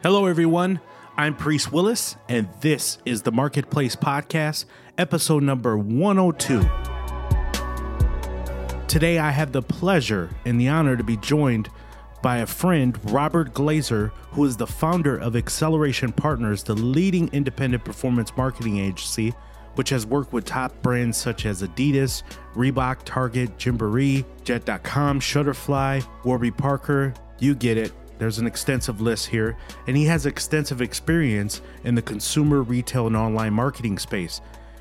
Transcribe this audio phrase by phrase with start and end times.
[0.00, 0.78] Hello, everyone.
[1.16, 4.64] I'm Priest Willis, and this is the Marketplace Podcast,
[4.96, 6.60] episode number 102.
[8.86, 11.68] Today, I have the pleasure and the honor to be joined
[12.22, 17.84] by a friend, Robert Glazer, who is the founder of Acceleration Partners, the leading independent
[17.84, 19.34] performance marketing agency,
[19.74, 22.22] which has worked with top brands such as Adidas,
[22.54, 27.12] Reebok, Target, Gymboree, Jet.com, Shutterfly, Warby Parker.
[27.40, 27.92] You get it.
[28.18, 33.16] There's an extensive list here, and he has extensive experience in the consumer, retail, and
[33.16, 34.40] online marketing space.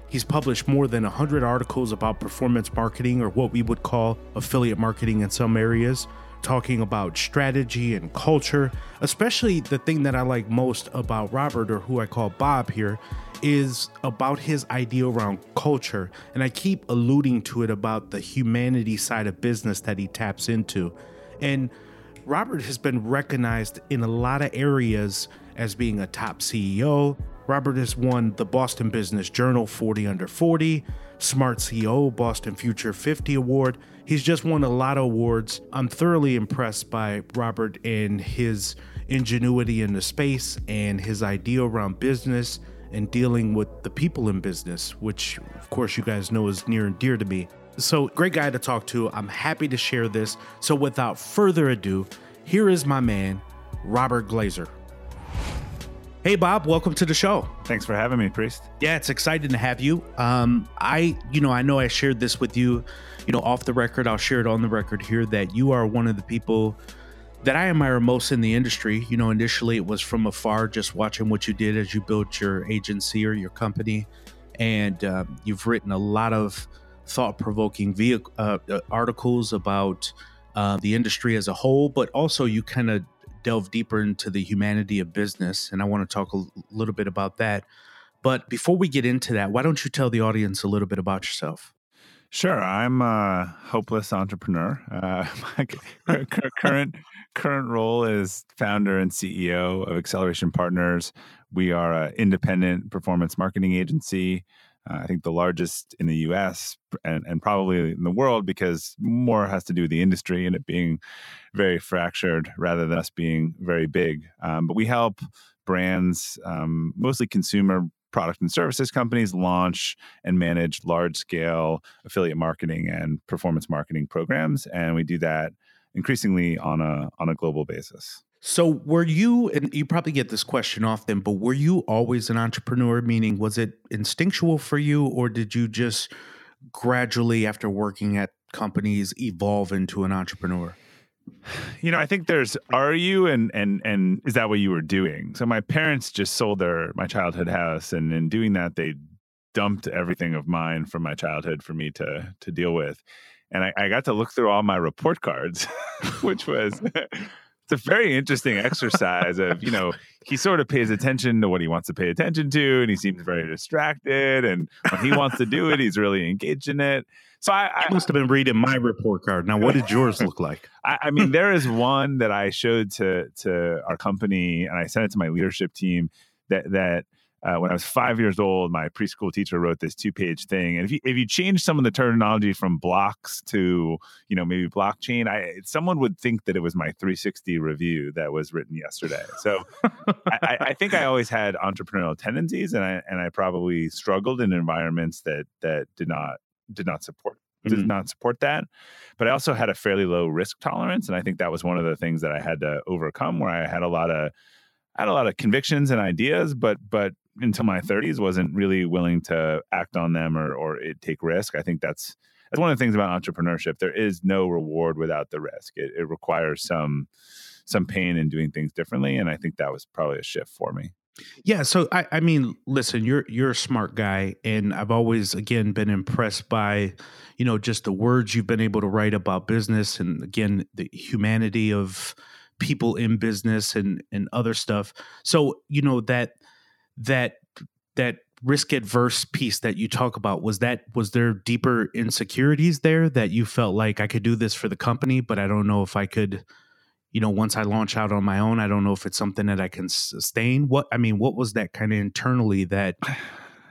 [0.10, 4.78] He's published more than 100 articles about performance marketing, or what we would call affiliate
[4.78, 6.08] marketing in some areas,
[6.42, 8.72] talking about strategy and culture.
[9.02, 12.98] Especially the thing that I like most about Robert, or who I call Bob here,
[13.44, 16.10] is about his idea around culture.
[16.34, 20.50] And I keep alluding to it about the humanity side of business that he taps
[20.50, 20.94] into.
[21.42, 21.70] And
[22.28, 27.18] Robert has been recognized in a lot of areas as being a top CEO.
[27.48, 30.84] Robert has won the Boston Business Journal 40 Under 40,
[31.20, 33.78] Smart CEO Boston Future 50 Award.
[34.04, 35.62] He's just won a lot of awards.
[35.72, 38.76] I'm thoroughly impressed by Robert and his
[39.08, 42.60] ingenuity in the space and his idea around business
[42.92, 46.88] and dealing with the people in business, which, of course, you guys know is near
[46.88, 47.48] and dear to me.
[47.78, 49.12] So, great guy to talk to.
[49.12, 50.36] I'm happy to share this.
[50.62, 52.08] So, without further ado,
[52.48, 53.42] here is my man,
[53.84, 54.70] Robert Glazer.
[56.24, 57.46] Hey, Bob, welcome to the show.
[57.66, 58.64] Thanks for having me, Priest.
[58.80, 60.02] Yeah, it's exciting to have you.
[60.18, 62.86] Um, I, you know, I know I shared this with you,
[63.26, 64.08] you know, off the record.
[64.08, 66.78] I'll share it on the record here that you are one of the people
[67.44, 69.06] that I admire most in the industry.
[69.10, 72.40] You know, initially it was from afar, just watching what you did as you built
[72.40, 74.08] your agency or your company,
[74.58, 76.66] and uh, you've written a lot of
[77.08, 80.14] thought-provoking vehicle, uh, uh, articles about
[80.58, 83.06] uh, the industry as a whole, but also you kind of
[83.44, 85.70] delve deeper into the humanity of business.
[85.72, 87.64] And I want to talk a little bit about that.
[88.24, 90.98] But before we get into that, why don't you tell the audience a little bit
[90.98, 91.76] about yourself?
[92.32, 94.82] Sure, I'm a hopeless entrepreneur.
[94.92, 95.28] Uh,
[96.08, 96.26] my
[96.60, 96.96] current
[97.36, 101.14] current role is founder and CEO of Acceleration Partners.
[101.54, 104.44] We are an independent performance marketing agency
[104.90, 108.96] uh, I think the largest in the US and, and probably in the world because
[109.00, 111.00] more has to do with the industry and it being
[111.54, 114.26] very fractured rather than us being very big.
[114.42, 115.20] Um, but we help
[115.66, 122.90] brands, um, mostly consumer product and services companies, launch and manage large scale affiliate marketing
[122.90, 124.66] and performance marketing programs.
[124.68, 125.54] And we do that
[125.94, 128.24] increasingly on a, on a global basis.
[128.40, 132.38] So, were you, and you probably get this question often, but were you always an
[132.38, 133.02] entrepreneur?
[133.02, 136.14] Meaning, was it instinctual for you, or did you just
[136.72, 140.76] gradually, after working at companies, evolve into an entrepreneur?
[141.82, 144.82] You know, I think there's are you and and and is that what you were
[144.82, 145.34] doing?
[145.36, 148.96] So my parents just sold their my childhood house, and in doing that, they
[149.54, 153.02] dumped everything of mine from my childhood for me to to deal with.
[153.52, 155.66] And I, I got to look through all my report cards,
[156.22, 156.82] which was
[157.70, 159.94] it's a very interesting exercise of you know
[160.26, 162.96] he sort of pays attention to what he wants to pay attention to and he
[162.96, 163.52] seems very mm-hmm.
[163.52, 167.06] distracted and when he wants to do it he's really engaged in it
[167.40, 169.48] so I, I must have been reading my report card.
[169.48, 170.70] Now, what did yours look like?
[170.84, 174.88] I, I mean, there is one that I showed to to our company, and I
[174.88, 176.10] sent it to my leadership team.
[176.50, 177.06] That that
[177.44, 180.78] uh, when I was five years old, my preschool teacher wrote this two page thing.
[180.78, 184.44] And if you, if you change some of the terminology from blocks to, you know,
[184.44, 188.76] maybe blockchain, I, someone would think that it was my 360 review that was written
[188.76, 189.24] yesterday.
[189.40, 189.64] So
[190.32, 194.52] I, I, think I always had entrepreneurial tendencies and I, and I probably struggled in
[194.52, 196.38] environments that, that did not,
[196.74, 197.88] did not support did mm-hmm.
[197.88, 198.64] not support that.
[199.18, 201.08] But I also had a fairly low risk tolerance.
[201.08, 203.50] And I think that was one of the things that I had to overcome where
[203.50, 204.32] I had a lot of
[204.96, 208.86] I had a lot of convictions and ideas, but but until my 30s wasn't really
[208.86, 211.56] willing to act on them or or eh, take risk.
[211.56, 212.16] I think that's
[212.52, 213.80] that's one of the things about entrepreneurship.
[213.80, 215.74] There is no reward without the risk.
[215.76, 217.08] It, it requires some
[217.66, 220.72] some pain in doing things differently, and I think that was probably a shift for
[220.72, 220.92] me.
[221.44, 225.74] Yeah, so I, I mean, listen, you're you're a smart guy, and I've always again
[225.74, 226.94] been impressed by,
[227.38, 230.90] you know, just the words you've been able to write about business, and again the
[230.94, 232.16] humanity of
[232.60, 234.94] people in business and and other stuff.
[235.24, 236.34] So you know that
[236.98, 237.36] that
[237.96, 243.10] that risk adverse piece that you talk about was that was there deeper insecurities there
[243.10, 245.84] that you felt like I could do this for the company, but I don't know
[245.84, 246.44] if I could.
[247.14, 249.46] You know, once I launch out on my own, I don't know if it's something
[249.48, 250.68] that I can sustain.
[250.68, 252.98] What I mean, what was that kind of internally that?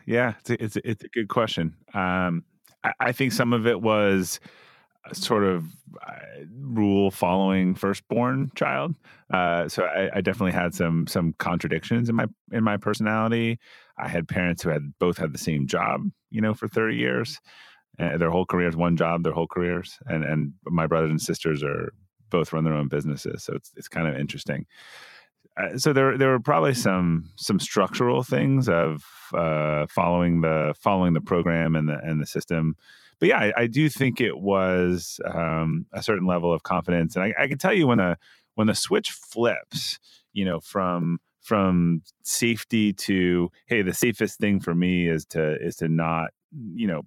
[0.08, 1.74] Yeah, it's a, it's a, it's a good question.
[1.92, 2.44] Um,
[2.84, 4.38] I, I think some of it was
[5.12, 5.64] sort of
[6.06, 8.94] uh, rule following firstborn child.
[9.30, 13.58] Uh, so I, I, definitely had some some contradictions in my in my personality.
[13.98, 17.40] I had parents who had both had the same job, you know, for thirty years.
[17.98, 21.62] Uh, their whole careers, one job, their whole careers, and and my brothers and sisters
[21.62, 21.92] are
[22.30, 23.44] both run their own businesses.
[23.44, 24.66] So it's it's kind of interesting.
[25.56, 29.02] Uh, so there there were probably some some structural things of
[29.34, 32.76] uh, following the following the program and the and the system
[33.18, 37.24] but yeah, I, I, do think it was um, a certain level of confidence, and
[37.24, 38.18] I, I, can tell you when the
[38.54, 39.98] when the switch flips,
[40.32, 45.76] you know, from from safety to hey, the safest thing for me is to is
[45.76, 46.30] to not,
[46.74, 47.02] you know,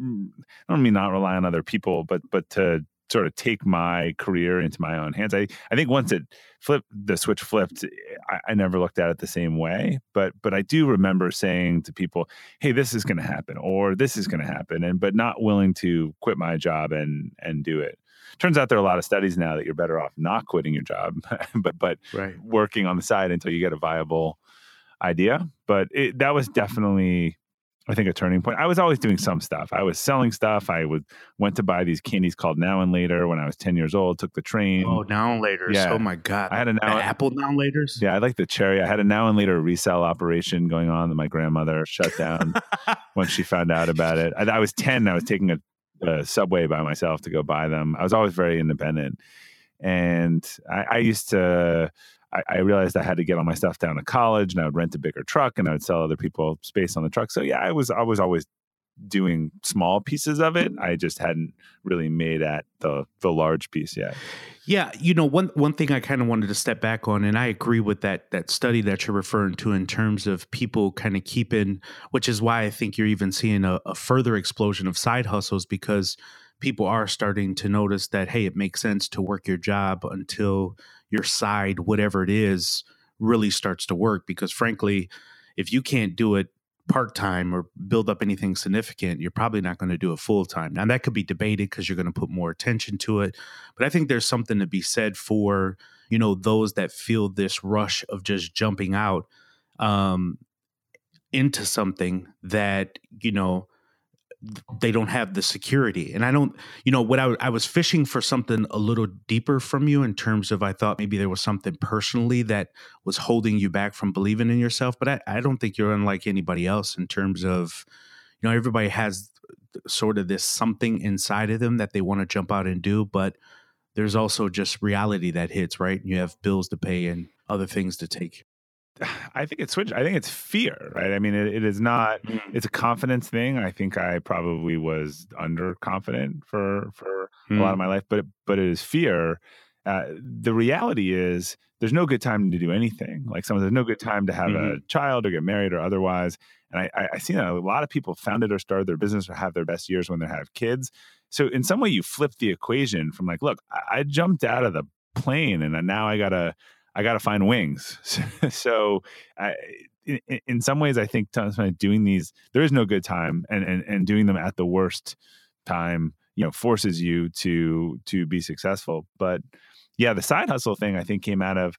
[0.00, 0.28] mm,
[0.68, 4.14] I don't mean not rely on other people, but but to sort of take my
[4.18, 5.34] career into my own hands.
[5.34, 6.22] I, I think once it
[6.60, 7.88] flipped, the switch flipped, eh,
[8.28, 10.00] I, I never looked at it the same way.
[10.12, 12.28] But but I do remember saying to people,
[12.60, 15.42] "Hey, this is going to happen," or "This is going to happen," and but not
[15.42, 17.98] willing to quit my job and and do it.
[18.38, 20.74] Turns out there are a lot of studies now that you're better off not quitting
[20.74, 21.14] your job,
[21.54, 22.34] but but right.
[22.42, 24.38] working on the side until you get a viable
[25.02, 25.48] idea.
[25.66, 26.54] But it, that was mm-hmm.
[26.54, 27.36] definitely
[27.86, 28.58] I think a turning point.
[28.58, 29.70] I was always doing some stuff.
[29.72, 30.70] I was selling stuff.
[30.70, 31.04] I would
[31.38, 34.18] went to buy these candies called Now and Later when I was ten years old.
[34.18, 34.84] Took the train.
[34.86, 35.68] Oh, Now and Later.
[35.70, 35.92] Yeah.
[35.92, 36.48] Oh my god.
[36.50, 37.98] I had a Now Apple Now and Later's.
[38.00, 38.80] Yeah, I like the cherry.
[38.80, 42.54] I had a Now and Later resale operation going on that my grandmother shut down
[43.14, 44.32] when she found out about it.
[44.36, 45.06] I, I was ten.
[45.06, 45.58] I was taking a,
[46.06, 47.96] a, subway by myself to go buy them.
[47.98, 49.18] I was always very independent,
[49.78, 51.90] and I, I used to
[52.34, 54.66] I, I, realized I had to get all my stuff down to college and I
[54.66, 57.30] would rent a bigger truck and I would sell other people space on the truck.
[57.30, 58.46] So yeah, I was I was always
[59.08, 60.72] doing small pieces of it.
[60.80, 64.14] I just hadn't really made at the the large piece yet.
[64.66, 67.38] Yeah, you know, one one thing I kind of wanted to step back on, and
[67.38, 71.16] I agree with that that study that you're referring to in terms of people kind
[71.16, 74.96] of keeping, which is why I think you're even seeing a, a further explosion of
[74.96, 76.16] side hustles because
[76.60, 80.76] people are starting to notice that hey, it makes sense to work your job until
[81.14, 82.84] your side, whatever it is,
[83.18, 84.26] really starts to work.
[84.26, 85.08] Because frankly,
[85.56, 86.48] if you can't do it
[86.88, 90.44] part time or build up anything significant, you're probably not going to do it full
[90.44, 90.74] time.
[90.74, 93.36] Now, that could be debated because you're going to put more attention to it.
[93.78, 95.78] But I think there's something to be said for,
[96.10, 99.26] you know, those that feel this rush of just jumping out
[99.78, 100.38] um,
[101.32, 103.68] into something that, you know,
[104.80, 106.12] they don't have the security.
[106.12, 106.54] And I don't,
[106.84, 110.14] you know, what I, I was fishing for something a little deeper from you in
[110.14, 112.68] terms of I thought maybe there was something personally that
[113.04, 114.98] was holding you back from believing in yourself.
[114.98, 117.84] But I, I don't think you're unlike anybody else in terms of,
[118.40, 119.30] you know, everybody has
[119.86, 123.04] sort of this something inside of them that they want to jump out and do.
[123.04, 123.36] But
[123.94, 126.00] there's also just reality that hits, right?
[126.00, 128.44] and You have bills to pay and other things to take
[129.34, 129.92] I think it's switch.
[129.92, 131.12] I think it's fear, right?
[131.12, 132.22] I mean, it, it is not.
[132.22, 132.40] Mm.
[132.52, 133.58] It's a confidence thing.
[133.58, 137.58] I think I probably was underconfident for for mm.
[137.58, 137.78] a lot of mm.
[137.78, 139.40] my life, but but it is fear.
[139.86, 143.24] Uh, the reality is, there's no good time to do anything.
[143.26, 144.76] Like someone, there's no good time to have mm-hmm.
[144.76, 146.38] a child or get married or otherwise.
[146.72, 149.28] And I, I, I see that a lot of people founded or started their business
[149.28, 150.90] or have their best years when they have kids.
[151.28, 154.64] So in some way, you flip the equation from like, look, I, I jumped out
[154.64, 156.54] of the plane and now I gotta
[156.94, 157.98] I got to find wings.
[158.50, 159.02] so,
[159.38, 159.54] I,
[160.06, 161.28] in, in, some ways, I think
[161.78, 165.16] doing these, there is no good time, and, and and doing them at the worst
[165.66, 169.06] time, you know, forces you to to be successful.
[169.18, 169.40] But
[169.96, 171.76] yeah, the side hustle thing, I think, came out of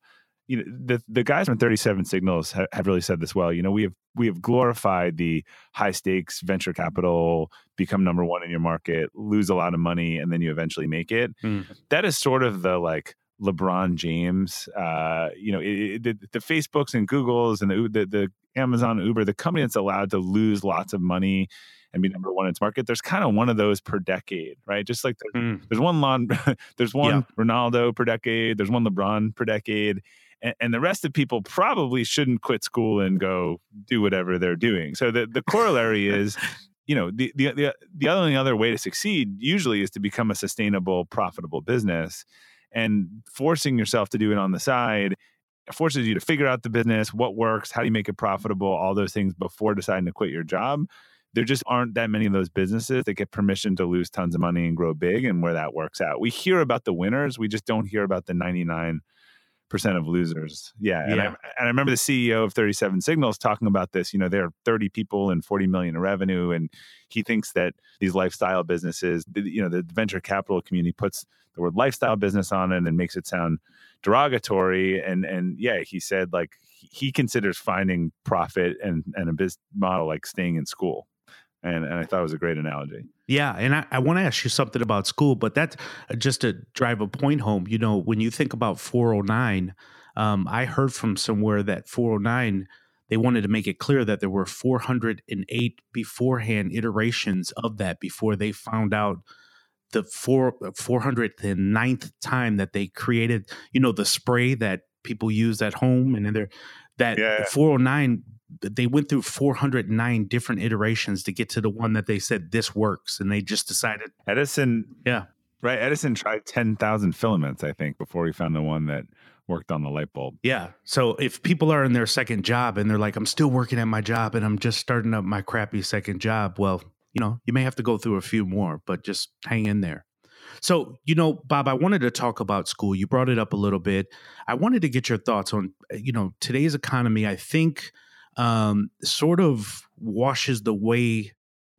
[0.48, 3.62] you know the the guys from 37 signals have, have really said this well you
[3.62, 5.44] know we have we have glorified the
[5.74, 10.18] high stakes venture capital become number one in your market lose a lot of money
[10.18, 11.66] and then you eventually make it mm.
[11.90, 14.68] that is sort of the like LeBron James.
[14.70, 19.00] Uh, you know, it, it, the, the, Facebooks and Googles and the, the, the Amazon,
[19.00, 21.48] Uber, the company that's allowed to lose lots of money
[21.94, 22.88] and be number one in its market.
[22.88, 24.86] There's kind of one of those per decade, right?
[24.86, 25.62] Just like there's, mm.
[25.70, 26.28] there's one Lon,
[26.78, 27.44] there's one yeah.
[27.44, 30.02] Ronaldo per decade, there's one LeBron per decade.
[30.42, 34.56] And, and the rest of people probably shouldn't quit school and go do whatever they're
[34.56, 34.96] doing.
[34.96, 36.38] So the, the corollary is
[36.86, 40.30] you know the, the the the only other way to succeed usually is to become
[40.30, 42.26] a sustainable profitable business
[42.76, 45.16] and forcing yourself to do it on the side
[45.74, 48.68] forces you to figure out the business, what works, how do you make it profitable,
[48.68, 50.86] all those things before deciding to quit your job.
[51.34, 54.42] There just aren't that many of those businesses that get permission to lose tons of
[54.42, 56.22] money and grow big and where that works out.
[56.22, 59.02] We hear about the winners, we just don't hear about the 99
[59.70, 60.74] percent of losers.
[60.80, 61.06] Yeah.
[61.08, 61.12] yeah.
[61.12, 64.14] And, I, and I remember the CEO of 37 Signals talking about this.
[64.14, 66.52] You know, there are 30 people and 40 million in revenue.
[66.52, 66.70] And
[67.08, 71.76] he thinks that these lifestyle businesses, you know, the venture capital community puts the word
[71.76, 73.60] lifestyle business on it and makes it sound
[74.04, 75.02] derogatory.
[75.02, 80.08] And and yeah, he said like he considers finding profit and, and a business model
[80.08, 81.08] like staying in school.
[81.66, 83.06] And, and I thought it was a great analogy.
[83.26, 85.76] Yeah, and I, I want to ask you something about school, but that's
[86.12, 87.66] uh, just to drive a point home.
[87.68, 89.74] You know, when you think about 409,
[90.16, 92.68] um, I heard from somewhere that 409
[93.10, 98.36] they wanted to make it clear that there were 408 beforehand iterations of that before
[98.36, 99.18] they found out
[99.92, 105.76] the four 409th time that they created, you know, the spray that people use at
[105.76, 106.50] home and in their
[106.98, 107.46] that Yeah.
[107.46, 108.24] 409
[108.62, 112.76] they went through 409 different iterations to get to the one that they said this
[112.76, 115.26] works and they just decided Edison, yeah
[115.66, 115.80] right?
[115.80, 119.06] Edison tried 10,000 filaments, I think, before he found the one that
[119.48, 120.36] worked on the light bulb.
[120.42, 123.78] yeah so if people are in their second job and they're like i'm still working
[123.78, 126.82] at my job and i'm just starting up my crappy second job well
[127.14, 129.82] you know you may have to go through a few more but just hang in
[129.82, 130.04] there
[130.64, 133.56] so you know bob i wanted to talk about school you brought it up a
[133.56, 134.08] little bit
[134.48, 137.92] i wanted to get your thoughts on uh, you know today's economy i think
[138.38, 141.32] um, sort of washes the way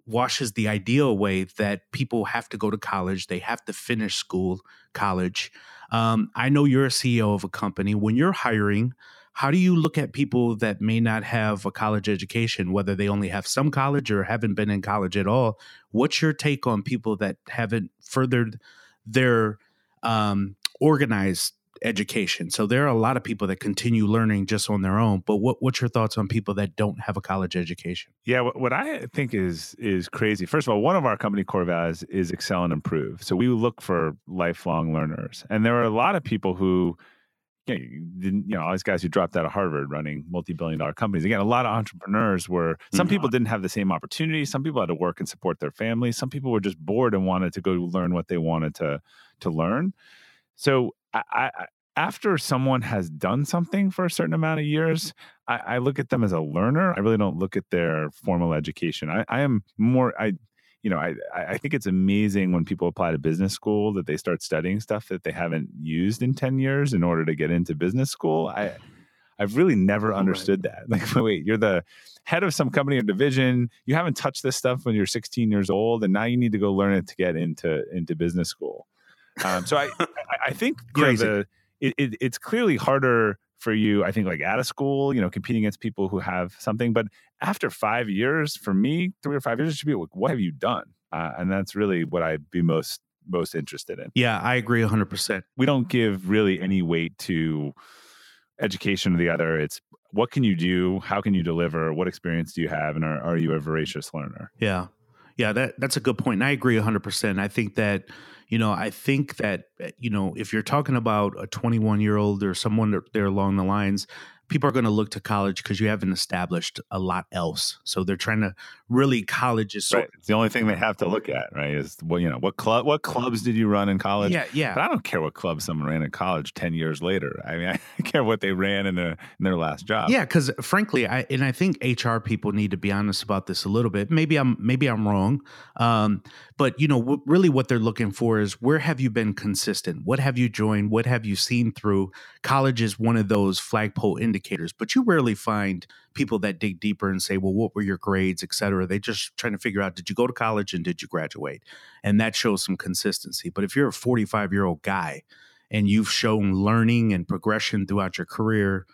[0.07, 4.15] washes the idea away that people have to go to college they have to finish
[4.15, 4.61] school
[4.93, 5.51] college.
[5.91, 7.95] Um, i know you're a ceo of a company.
[7.95, 8.95] When you're hiring
[9.37, 13.07] how do you look at people that may not have a college education whether they
[13.07, 15.59] only have some college or haven't been in college at all?
[15.91, 18.59] What's your take on people that haven't furthered
[19.05, 19.59] their
[20.03, 24.83] um, organized education so there are a lot of people that continue learning just on
[24.83, 28.12] their own but what, what's your thoughts on people that don't have a college education
[28.25, 30.47] Yeah, what, what I think is is crazy.
[30.47, 33.23] First of all, one of our company core values is excel and improve.
[33.23, 36.97] So we look for lifelong learners, and there are a lot of people who,
[37.66, 40.25] you know, you didn't, you know, all these guys who dropped out of Harvard running
[40.28, 41.25] multi-billion dollar companies.
[41.25, 42.78] Again, a lot of entrepreneurs were.
[42.92, 43.11] Some Mhm.
[43.11, 44.50] people didn't have the same opportunities.
[44.50, 46.16] Some people had to work and support their families.
[46.16, 49.00] Some people were just bored and wanted to go learn what they wanted to
[49.40, 49.92] to learn.
[50.54, 50.96] So
[51.30, 55.14] I, I after someone has done something for a certain amount of years,
[55.49, 56.92] I, I look at them as a learner.
[56.94, 59.08] I really don't look at their formal education.
[59.08, 60.35] I, I am more I
[60.82, 64.06] you know, I I I think it's amazing when people apply to business school that
[64.06, 67.50] they start studying stuff that they haven't used in 10 years in order to get
[67.50, 68.49] into business school.
[68.49, 68.76] I
[69.38, 70.85] I've really never understood that.
[70.88, 71.85] Like, wait, you're the
[72.25, 73.70] head of some company or division.
[73.85, 76.58] You haven't touched this stuff when you're 16 years old, and now you need to
[76.58, 78.87] go learn it to get into into business school.
[79.45, 79.90] Um, so I,
[80.47, 81.26] I, think you know, Crazy.
[81.26, 81.47] the,
[81.81, 84.05] it, it, it's clearly harder for you.
[84.05, 86.93] I think like out of school, you know, competing against people who have something.
[86.93, 87.07] But
[87.40, 90.40] after five years, for me, three or five years, it should be like, what have
[90.40, 90.85] you done?
[91.12, 94.09] Uh, and that's really what I'd be most most interested in.
[94.14, 97.75] yeah i agree 100% We don't give really any weight to
[98.61, 99.59] education or the other.
[99.59, 101.00] It's what can you do?
[101.00, 101.93] How can you deliver?
[101.93, 102.97] What experience do you have?
[102.97, 104.50] And are, are you a voracious learner?
[104.59, 104.87] Yeah.
[105.37, 106.35] Yeah, that that's a good point.
[106.40, 107.38] And I agree 100%.
[107.38, 108.05] I think that,
[108.49, 112.16] you know, I think that, uh, you know, if you're talking about a 21 year
[112.16, 114.07] old or someone there along the lines,
[114.49, 117.79] people are going to look to college because you haven't established a lot else.
[117.85, 118.55] So they're trying to
[118.88, 119.91] really, college is.
[119.93, 120.09] Right.
[120.15, 121.75] It's the only thing they have to look at, right?
[121.75, 124.33] Is what you know, what club what clubs did you run in college?
[124.33, 124.75] Yeah, yeah.
[124.75, 127.43] But I don't care what club someone ran in college ten years later.
[127.45, 130.11] I mean, I care what they ran in their in their last job.
[130.11, 133.65] Yeah, because frankly, I and I think HR people need to be honest about this
[133.65, 134.11] a little bit.
[134.11, 135.43] Maybe I'm maybe I'm wrong,
[135.76, 136.23] um,
[136.59, 140.03] but you know, w- really, what they're looking for is where have you been consistent?
[140.05, 140.91] What have you joined?
[140.91, 142.13] What have you seen through?
[142.43, 147.11] College is one of those flagpole indicators, but you rarely find people that dig deeper
[147.11, 149.97] and say, "Well, what were your grades, et cetera?" They're just trying to figure out
[149.97, 151.63] did you go to college and did you graduate,
[152.03, 153.51] and that shows some consistency.
[153.51, 155.23] But if you're a 45 year old guy
[155.71, 158.87] and you've shown learning and progression throughout your career,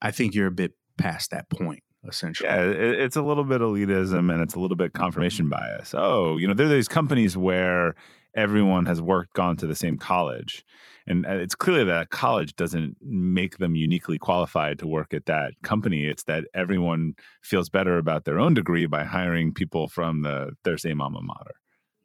[0.00, 2.48] I think you're a bit past that point, essentially.
[2.48, 5.94] Yeah, it, it's a little bit elitism and it's a little bit confirmation bias.
[5.96, 7.94] Oh, you know, there are these companies where
[8.34, 10.64] everyone has worked, gone to the same college.
[11.06, 15.54] And uh, it's clear that college doesn't make them uniquely qualified to work at that
[15.62, 16.06] company.
[16.06, 20.78] It's that everyone feels better about their own degree by hiring people from the their
[20.78, 21.54] same alma mater.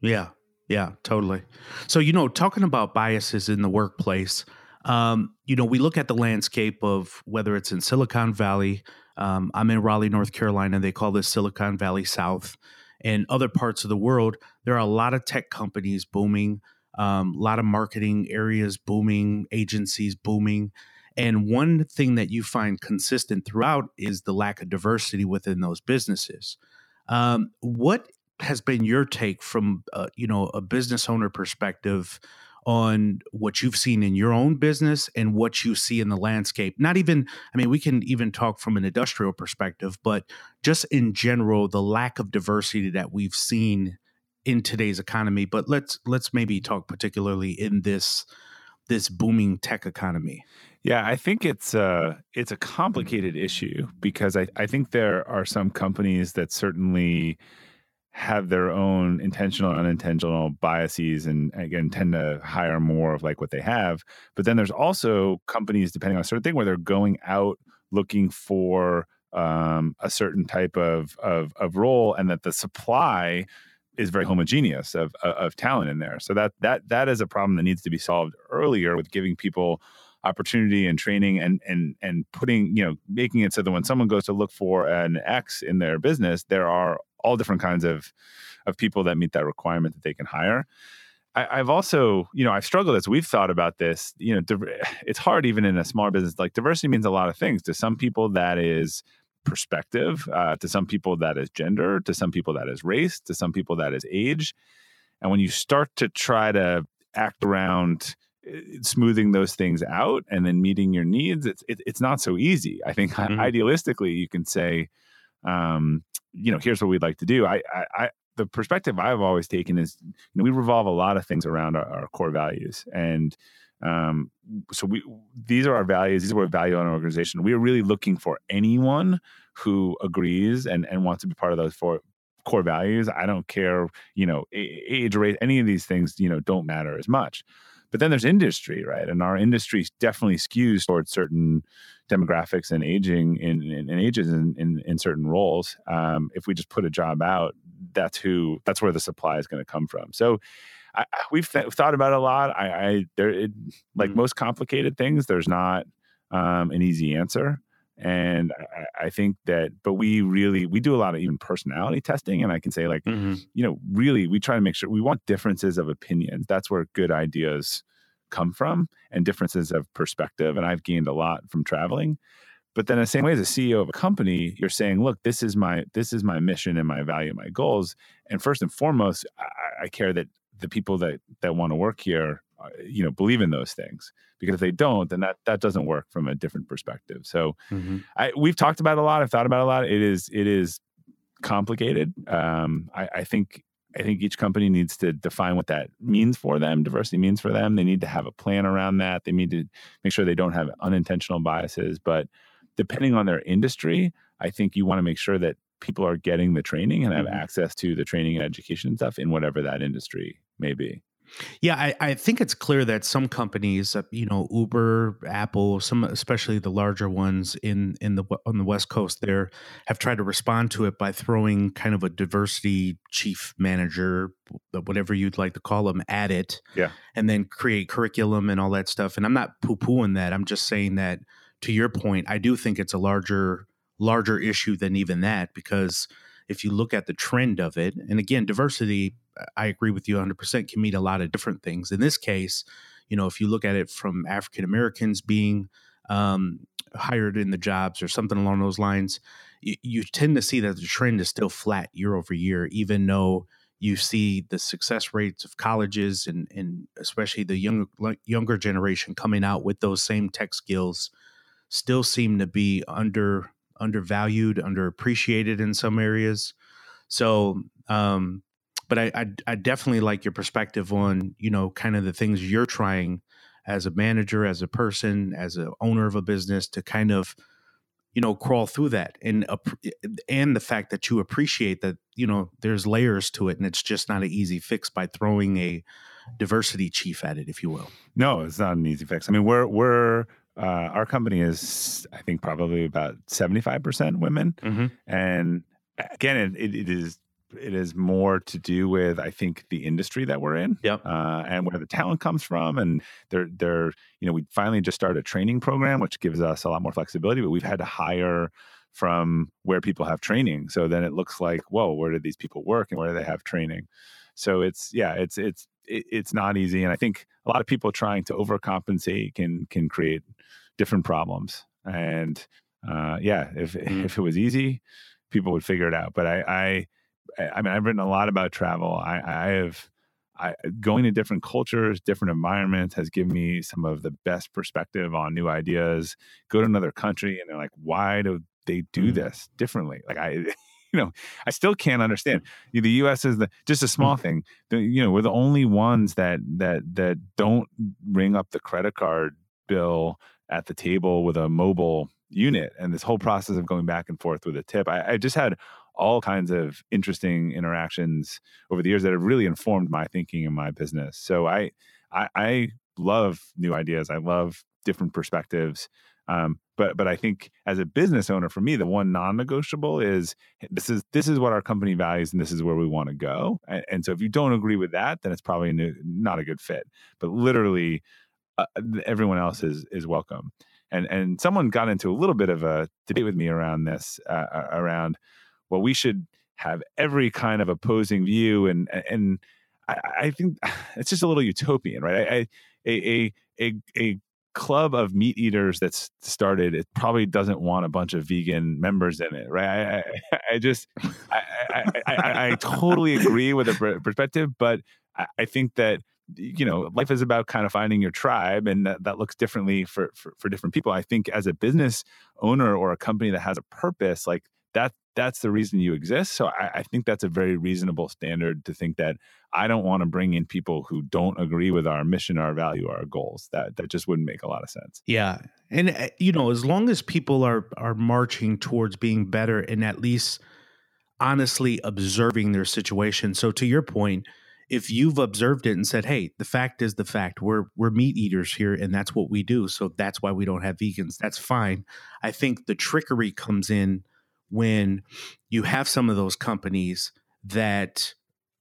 [0.01, 0.29] Yeah,
[0.67, 1.43] yeah, totally.
[1.87, 4.45] So, you know, talking about biases in the workplace,
[4.85, 8.83] um, you know, we look at the landscape of whether it's in Silicon Valley.
[9.17, 10.79] Um, I'm in Raleigh, North Carolina.
[10.79, 12.57] They call this Silicon Valley South.
[13.01, 16.61] And other parts of the world, there are a lot of tech companies booming,
[16.97, 20.71] um, a lot of marketing areas booming, agencies booming.
[21.17, 25.81] And one thing that you find consistent throughout is the lack of diversity within those
[25.81, 26.57] businesses.
[27.07, 28.07] Um, what
[28.41, 32.19] has been your take from uh, you know a business owner perspective
[32.65, 36.75] on what you've seen in your own business and what you see in the landscape.
[36.79, 40.25] Not even i mean we can even talk from an industrial perspective but
[40.63, 43.97] just in general the lack of diversity that we've seen
[44.45, 48.25] in today's economy but let's let's maybe talk particularly in this
[48.87, 50.43] this booming tech economy.
[50.83, 55.45] Yeah, I think it's a it's a complicated issue because I, I think there are
[55.45, 57.37] some companies that certainly
[58.15, 63.41] have their own intentional and unintentional biases and again tend to hire more of like
[63.41, 64.03] what they have.
[64.35, 67.59] But then there's also companies depending on a certain thing where they're going out
[67.91, 73.45] looking for um, a certain type of, of of role and that the supply
[73.97, 76.17] is very homogeneous of, of talent in there.
[76.21, 79.35] So that that that is a problem that needs to be solved earlier with giving
[79.35, 79.81] people
[80.23, 84.07] opportunity and training and and and putting you know making it so that when someone
[84.07, 88.13] goes to look for an X in their business, there are all different kinds of
[88.65, 90.65] of people that meet that requirement that they can hire.
[91.35, 94.13] I, have also, you know, I've struggled as we've thought about this.
[94.17, 94.41] You know,
[95.05, 96.39] it's hard even in a small business.
[96.39, 97.61] Like diversity means a lot of things.
[97.63, 99.03] To some people, that is
[99.43, 100.27] perspective.
[100.31, 101.99] Uh, to some people, that is gender.
[101.99, 103.19] To some people, that is race.
[103.21, 104.55] To some people, that is age.
[105.21, 108.15] And when you start to try to act around
[108.47, 112.37] uh, smoothing those things out and then meeting your needs, it's it, it's not so
[112.37, 112.79] easy.
[112.85, 113.39] I think mm-hmm.
[113.39, 114.87] idealistically, you can say,
[115.45, 117.45] um, you know, here's what we'd like to do.
[117.45, 121.17] I, I, I, the perspective I've always taken is, you know, we revolve a lot
[121.17, 123.35] of things around our, our core values, and
[123.81, 124.31] um,
[124.71, 125.03] so we
[125.47, 126.23] these are our values.
[126.23, 127.43] These are what value on our organization.
[127.43, 129.19] We are really looking for anyone
[129.53, 132.01] who agrees and and wants to be part of those four
[132.45, 133.09] core values.
[133.09, 136.97] I don't care, you know, age, race, any of these things, you know, don't matter
[136.97, 137.43] as much.
[137.95, 139.07] But then there's industry, right?
[139.07, 141.63] And our industry definitely skews towards certain
[142.11, 145.77] demographics and aging in, in, in ages in, in, in, certain roles.
[145.87, 147.55] Um, if we just put a job out,
[147.93, 150.11] that's who that's where the supply is going to come from.
[150.11, 150.41] So
[150.93, 152.49] I, we've th- thought about it a lot.
[152.49, 153.51] I, I there it,
[153.95, 154.17] like mm-hmm.
[154.17, 155.87] most complicated things, there's not
[156.31, 157.61] um, an easy answer
[157.97, 162.01] and I, I, think that but we really we do a lot of even personality
[162.01, 163.35] testing and i can say like mm-hmm.
[163.53, 166.45] you know really we try to make sure we want differences of opinions.
[166.47, 167.83] That's where good ideas
[168.31, 172.17] come from and differences of perspective and i've gained a lot from traveling.
[172.73, 175.41] But then the same way as a ceo of a company you're saying look this
[175.41, 177.95] is my this is my mission and my value my goals.
[178.29, 180.27] And first and foremost i, I care that
[180.59, 182.41] the people that that want to work here
[182.85, 186.05] you know believe in those things because if they don't then that that doesn't work
[186.09, 187.97] from a different perspective so mm-hmm.
[188.17, 190.79] I, we've talked about a lot i've thought about a lot it is it is
[191.41, 193.63] complicated um, I, I think
[193.97, 197.51] I think each company needs to define what that means for them, diversity means for
[197.51, 197.75] them.
[197.75, 199.23] They need to have a plan around that.
[199.23, 199.63] They need to
[200.03, 201.97] make sure they don't have unintentional biases.
[201.97, 202.27] But
[202.75, 206.53] depending on their industry, I think you want to make sure that people are getting
[206.53, 207.35] the training and have mm-hmm.
[207.35, 211.01] access to the training and education stuff in whatever that industry may be.
[211.61, 216.03] Yeah, I, I, think it's clear that some companies, uh, you know, Uber, Apple, some
[216.03, 219.49] especially the larger ones in in the on the West Coast, there
[219.87, 224.31] have tried to respond to it by throwing kind of a diversity chief manager,
[224.71, 226.61] whatever you'd like to call them, at it.
[226.75, 229.17] Yeah, and then create curriculum and all that stuff.
[229.17, 230.33] And I'm not poo pooing that.
[230.33, 231.19] I'm just saying that
[231.61, 233.67] to your point, I do think it's a larger
[233.99, 236.07] larger issue than even that because
[236.47, 239.15] if you look at the trend of it, and again, diversity
[239.55, 241.91] I agree with you 100%, can mean a lot of different things.
[241.91, 242.63] In this case,
[243.09, 245.69] you know, if you look at it from African Americans being
[246.09, 246.61] um,
[246.95, 249.19] hired in the jobs or something along those lines,
[249.61, 253.05] you, you tend to see that the trend is still flat year over year, even
[253.05, 253.47] though
[253.79, 257.85] you see the success rates of colleges and, and especially the younger
[258.25, 261.11] younger generation coming out with those same tech skills
[261.69, 266.53] still seem to be under undervalued, underappreciated in some areas.
[267.07, 268.43] So um,
[268.87, 272.49] but I, I, I definitely like your perspective on you know kind of the things
[272.49, 273.21] you're trying
[273.67, 277.35] as a manager, as a person, as an owner of a business to kind of
[278.15, 279.45] you know crawl through that and
[280.27, 283.83] and the fact that you appreciate that you know there's layers to it and it's
[283.83, 285.83] just not an easy fix by throwing a
[286.37, 289.43] diversity chief at it if you will no it's not an easy fix i mean
[289.43, 290.25] we're we're
[290.57, 294.85] uh, our company is i think probably about 75% women mm-hmm.
[295.05, 295.63] and
[296.13, 297.19] again it, it is
[297.59, 301.01] it is more to do with I think the industry that we're in, yep.
[301.05, 302.77] uh, and where the talent comes from.
[302.77, 306.63] And they're they're you know we finally just started a training program which gives us
[306.63, 308.51] a lot more flexibility, but we've had to hire
[308.91, 310.69] from where people have training.
[310.69, 313.23] So then it looks like whoa, where did these people work and where do they
[313.23, 313.87] have training?
[314.35, 317.91] So it's yeah, it's it's it's not easy, and I think a lot of people
[317.91, 320.23] trying to overcompensate can can create
[320.77, 321.63] different problems.
[321.85, 322.45] And
[322.87, 324.05] uh, yeah, if mm.
[324.05, 324.81] if it was easy,
[325.31, 326.13] people would figure it out.
[326.13, 326.87] But I, I
[327.37, 328.95] I mean, I've written a lot about travel.
[328.95, 329.89] I, I have
[330.37, 335.15] I, going to different cultures, different environments has given me some of the best perspective
[335.15, 336.15] on new ideas.
[336.49, 339.15] Go to another country and they're like, why do they do mm.
[339.15, 340.01] this differently?
[340.07, 340.29] Like I,
[340.93, 341.11] you know,
[341.45, 342.41] I still can't understand.
[342.73, 343.25] The U.S.
[343.25, 344.21] is the just a small mm.
[344.21, 344.43] thing.
[344.69, 347.67] The, you know, we're the only ones that that that don't
[348.11, 349.35] ring up the credit card
[349.67, 354.09] bill at the table with a mobile unit and this whole process of going back
[354.09, 354.87] and forth with a tip.
[354.87, 355.55] I, I just had
[355.97, 358.39] all kinds of interesting interactions
[358.71, 361.17] over the years that have really informed my thinking in my business.
[361.17, 361.71] So I,
[362.11, 364.09] I, I love new ideas.
[364.09, 365.89] I love different perspectives.
[366.27, 370.35] Um, but but I think as a business owner, for me, the one non-negotiable is
[370.71, 373.15] this is this is what our company values and this is where we want to
[373.15, 373.59] go.
[373.67, 375.71] And, and so if you don't agree with that, then it's probably
[376.03, 376.87] not a good fit.
[377.19, 378.01] But literally,
[378.57, 378.65] uh,
[379.05, 380.51] everyone else is is welcome.
[380.91, 384.19] And and someone got into a little bit of a debate with me around this
[384.29, 385.17] uh, around
[385.69, 389.39] well, we should have every kind of opposing view and and
[389.87, 390.57] I, I think
[390.95, 392.47] it's just a little utopian, right?
[392.87, 394.19] A a a
[394.53, 399.19] club of meat eaters that's started it probably doesn't want a bunch of vegan members
[399.19, 399.97] in it right i,
[400.31, 400.87] I, I just
[401.29, 404.79] I, I, I, totally agree with the perspective but
[405.37, 405.99] I, think that
[406.35, 409.83] you know life is about kind of finding your tribe and that, that looks differently
[409.83, 412.05] for, for for different people i think as a business
[412.41, 416.33] owner or a company that has a purpose like that that's the reason you exist.
[416.33, 419.17] So I, I, think that's a very reasonable standard to think that
[419.53, 422.87] I don't want to bring in people who don't agree with our mission, our value,
[422.89, 423.49] our goals.
[423.51, 425.01] That that just wouldn't make a lot of sense.
[425.07, 425.39] Yeah,
[425.71, 429.83] and uh, you know, as long as people are are marching towards being better and
[429.83, 430.41] at least
[431.19, 433.33] honestly observing their situation.
[433.33, 434.25] So to your point,
[434.69, 437.41] if you've observed it and said, "Hey, the fact is the fact.
[437.41, 439.67] We're we're meat eaters here, and that's what we do.
[439.67, 441.85] So that's why we don't have vegans." That's fine.
[442.21, 444.03] I think the trickery comes in
[444.55, 445.03] when
[445.49, 447.11] you have some of those companies
[447.43, 448.13] that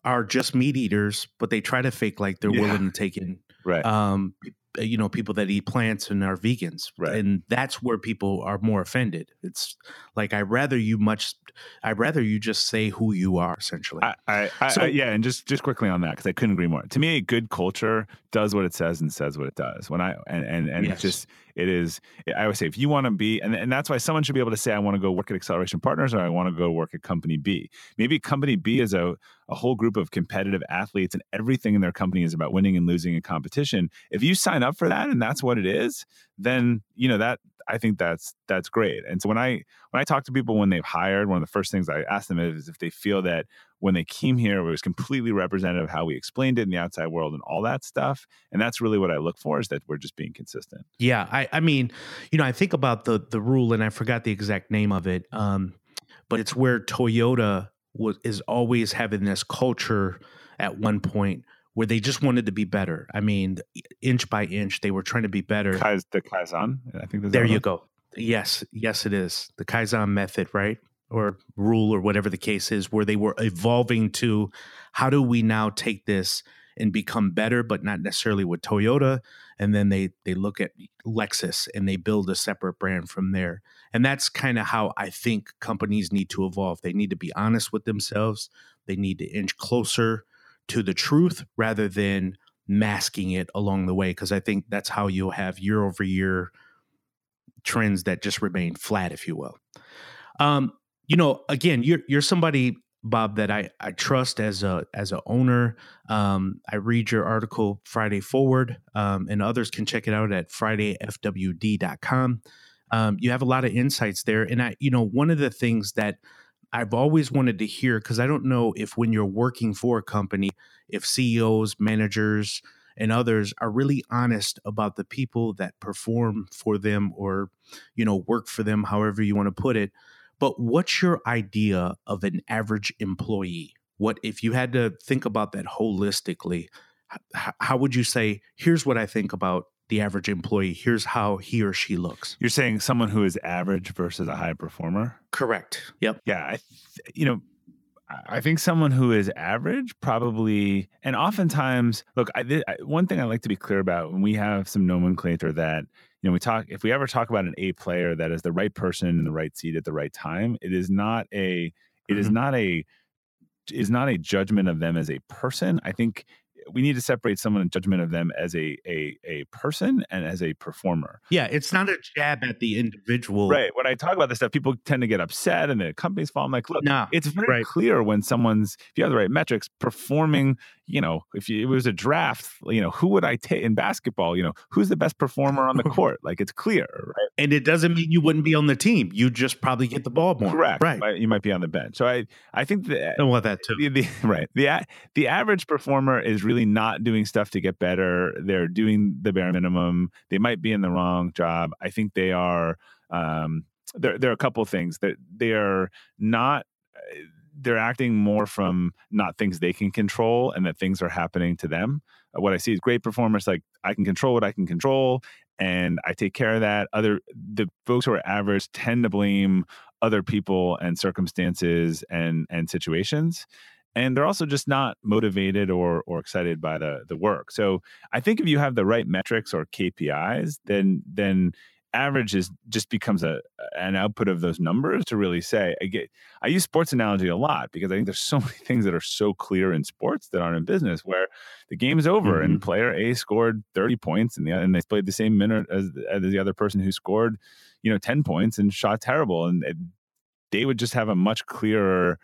[0.05, 2.61] are just meat eaters, but they try to fake like they're yeah.
[2.61, 3.85] willing to take in right.
[3.85, 4.35] um,
[4.79, 7.15] Uh, you know people that eat plants and are vegans right.
[7.17, 9.31] and that's where people are more offended.
[9.43, 9.77] It's
[10.17, 11.35] like i rather you much
[11.83, 14.03] i'd rather you just say who you are essentially.
[14.03, 16.67] I, I, I so, yeah and just just quickly on that because i couldn't agree
[16.67, 16.83] more.
[16.83, 19.91] To me a good culture does what it says and says what it does.
[19.91, 20.95] When i and and, and yes.
[20.95, 22.01] it's just it is
[22.37, 24.41] i always say if you want to be and, and that's why someone should be
[24.41, 26.59] able to say i want to go work at acceleration partners or i want to
[26.59, 27.71] go work at company b.
[27.97, 29.15] Maybe company b is a,
[29.49, 32.87] a whole group of competitive athletes and everything in their company is about winning and
[32.87, 33.91] losing in competition.
[34.11, 36.05] If you sign up for that and that's what it is,
[36.39, 39.05] then you know that I think that's that's great.
[39.09, 41.51] And so when I when I talk to people when they've hired, one of the
[41.51, 43.47] first things I ask them is if they feel that
[43.81, 46.77] when they came here it was completely representative of how we explained it in the
[46.77, 48.27] outside world and all that stuff.
[48.53, 50.87] And that's really what I look for is that we're just being consistent.
[50.99, 51.91] Yeah, I, I mean,
[52.31, 55.07] you know, I think about the the rule and I forgot the exact name of
[55.07, 55.27] it.
[55.33, 55.75] Um,
[56.29, 60.21] but it's where Toyota was is always having this culture
[60.59, 63.09] at one point where they just wanted to be better.
[63.13, 63.59] I mean,
[64.01, 65.75] inch by inch, they were trying to be better.
[65.75, 67.31] Kaiz, the Kaizen, I think.
[67.31, 67.85] There you go.
[68.17, 70.79] Yes, yes, it is the Kaizen method, right?
[71.11, 74.51] Or rule, or whatever the case is, where they were evolving to
[74.93, 76.43] how do we now take this
[76.77, 79.21] and become better, but not necessarily with Toyota.
[79.59, 80.73] And then they they look at
[81.07, 83.63] Lexus and they build a separate brand from there.
[83.93, 86.81] And that's kind of how I think companies need to evolve.
[86.83, 88.51] They need to be honest with themselves.
[88.87, 90.25] They need to inch closer
[90.69, 95.07] to the truth rather than masking it along the way because i think that's how
[95.07, 96.51] you'll have year over year
[97.65, 99.59] trends that just remain flat if you will.
[100.39, 100.73] Um
[101.07, 105.21] you know again you're you're somebody bob that i i trust as a as a
[105.27, 105.77] owner.
[106.09, 110.51] Um i read your article friday forward um and others can check it out at
[110.51, 112.41] fridayfwd.com
[112.91, 115.51] um you have a lot of insights there and i you know one of the
[115.51, 116.17] things that
[116.75, 120.03] I've always wanted to hear because I don't know if when you're working for a
[120.03, 120.51] company,
[120.89, 122.61] if CEOs, managers,
[122.97, 127.51] and others are really honest about the people that perform for them or,
[127.95, 129.93] you know, work for them, however you want to put it.
[130.41, 133.73] But what's your idea of an average employee?
[133.99, 136.67] What if you had to think about that holistically?
[137.35, 140.73] How would you say, here's what I think about the average employee.
[140.73, 142.37] Here's how he or she looks.
[142.41, 145.21] You're saying someone who is average versus a high performer?
[145.31, 145.93] Correct.
[146.01, 146.21] Yep.
[146.27, 146.45] Yeah.
[146.45, 146.59] I,
[147.15, 147.41] you know,
[148.29, 153.25] I think someone who is average probably, and oftentimes, look, I, I, one thing I
[153.25, 155.85] like to be clear about when we have some nomenclature that,
[156.23, 158.53] you know, we talk, if we ever talk about an A player that is the
[158.53, 161.73] right person in the right seat at the right time, it is not a, it
[162.13, 162.19] mm-hmm.
[162.19, 162.85] is not a,
[163.73, 165.81] is not a judgment of them as a person.
[165.85, 166.25] I think
[166.73, 170.25] we need to separate someone in judgment of them as a a a person and
[170.25, 171.21] as a performer.
[171.31, 173.49] Yeah, it's not a jab at the individual.
[173.49, 173.71] Right.
[173.75, 176.45] When I talk about this stuff, people tend to get upset and the companies fall.
[176.45, 177.65] I'm like, look, nah, it's very right.
[177.65, 180.57] clear when someone's if you have the right metrics, performing.
[180.87, 183.75] You know, if you, it was a draft, you know, who would I take in
[183.75, 184.37] basketball?
[184.37, 186.21] You know, who's the best performer on the court?
[186.23, 187.29] Like it's clear, right?
[187.39, 189.11] And it doesn't mean you wouldn't be on the team.
[189.13, 190.51] You just probably get the ball more.
[190.51, 190.83] Correct.
[190.83, 191.17] Right.
[191.17, 191.97] You might be on the bench.
[191.97, 193.77] So I I think that I want that too.
[193.79, 194.49] The, the, right.
[194.55, 198.33] The the average performer is really really not doing stuff to get better.
[198.41, 200.11] They're doing the bare minimum.
[200.31, 201.73] They might be in the wrong job.
[201.81, 202.79] I think they are.
[203.11, 203.65] Um,
[203.95, 206.67] there, there are a couple things that they are not.
[207.57, 211.69] They're acting more from not things they can control, and that things are happening to
[211.69, 212.03] them.
[212.37, 215.23] Uh, what I see is great performers like I can control what I can control,
[215.59, 216.89] and I take care of that.
[216.93, 219.65] Other the folks who are average tend to blame
[220.03, 223.47] other people and circumstances and and situations
[223.95, 227.51] and they're also just not motivated or or excited by the the work.
[227.51, 231.53] So I think if you have the right metrics or KPIs, then then
[231.95, 233.41] average is just becomes a
[233.79, 236.11] an output of those numbers to really say I get
[236.43, 239.01] I use sports analogy a lot because I think there's so many things that are
[239.01, 241.29] so clear in sports that aren't in business where
[241.71, 242.45] the game is over mm-hmm.
[242.45, 245.91] and player A scored 30 points and the and they played the same minute as,
[246.11, 247.39] as the other person who scored
[247.83, 249.77] you know 10 points and shot terrible and it,
[250.51, 252.19] they would just have a much clearer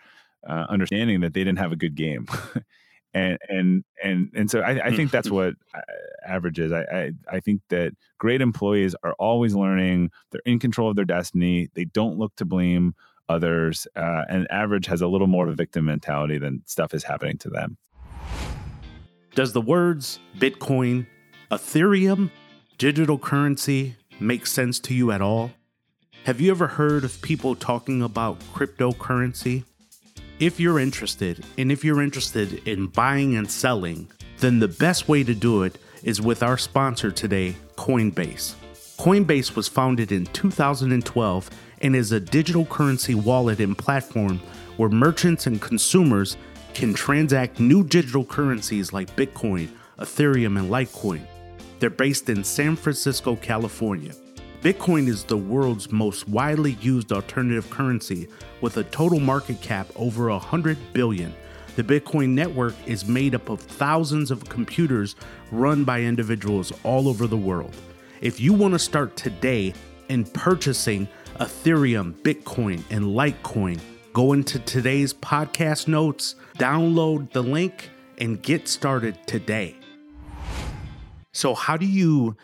[0.48, 2.26] uh, understanding that they didn't have a good game.
[3.14, 5.80] and and and and so I, I think that's what uh,
[6.26, 6.72] average is.
[6.72, 10.10] I, I, I think that great employees are always learning.
[10.30, 11.68] They're in control of their destiny.
[11.74, 12.94] They don't look to blame
[13.28, 13.86] others.
[13.96, 17.38] Uh, and average has a little more of a victim mentality than stuff is happening
[17.38, 17.78] to them.
[19.34, 21.06] Does the words Bitcoin,
[21.50, 22.30] Ethereum,
[22.78, 25.52] digital currency make sense to you at all?
[26.24, 29.64] Have you ever heard of people talking about cryptocurrency?
[30.40, 35.22] If you're interested, and if you're interested in buying and selling, then the best way
[35.22, 38.54] to do it is with our sponsor today, Coinbase.
[38.96, 41.50] Coinbase was founded in 2012
[41.82, 44.40] and is a digital currency wallet and platform
[44.78, 46.38] where merchants and consumers
[46.72, 51.20] can transact new digital currencies like Bitcoin, Ethereum, and Litecoin.
[51.80, 54.14] They're based in San Francisco, California.
[54.62, 58.28] Bitcoin is the world's most widely used alternative currency
[58.60, 61.32] with a total market cap over 100 billion.
[61.76, 65.16] The Bitcoin network is made up of thousands of computers
[65.50, 67.74] run by individuals all over the world.
[68.20, 69.72] If you want to start today
[70.10, 73.80] in purchasing Ethereum, Bitcoin, and Litecoin,
[74.12, 79.74] go into today's podcast notes, download the link, and get started today.
[81.32, 82.36] So, how do you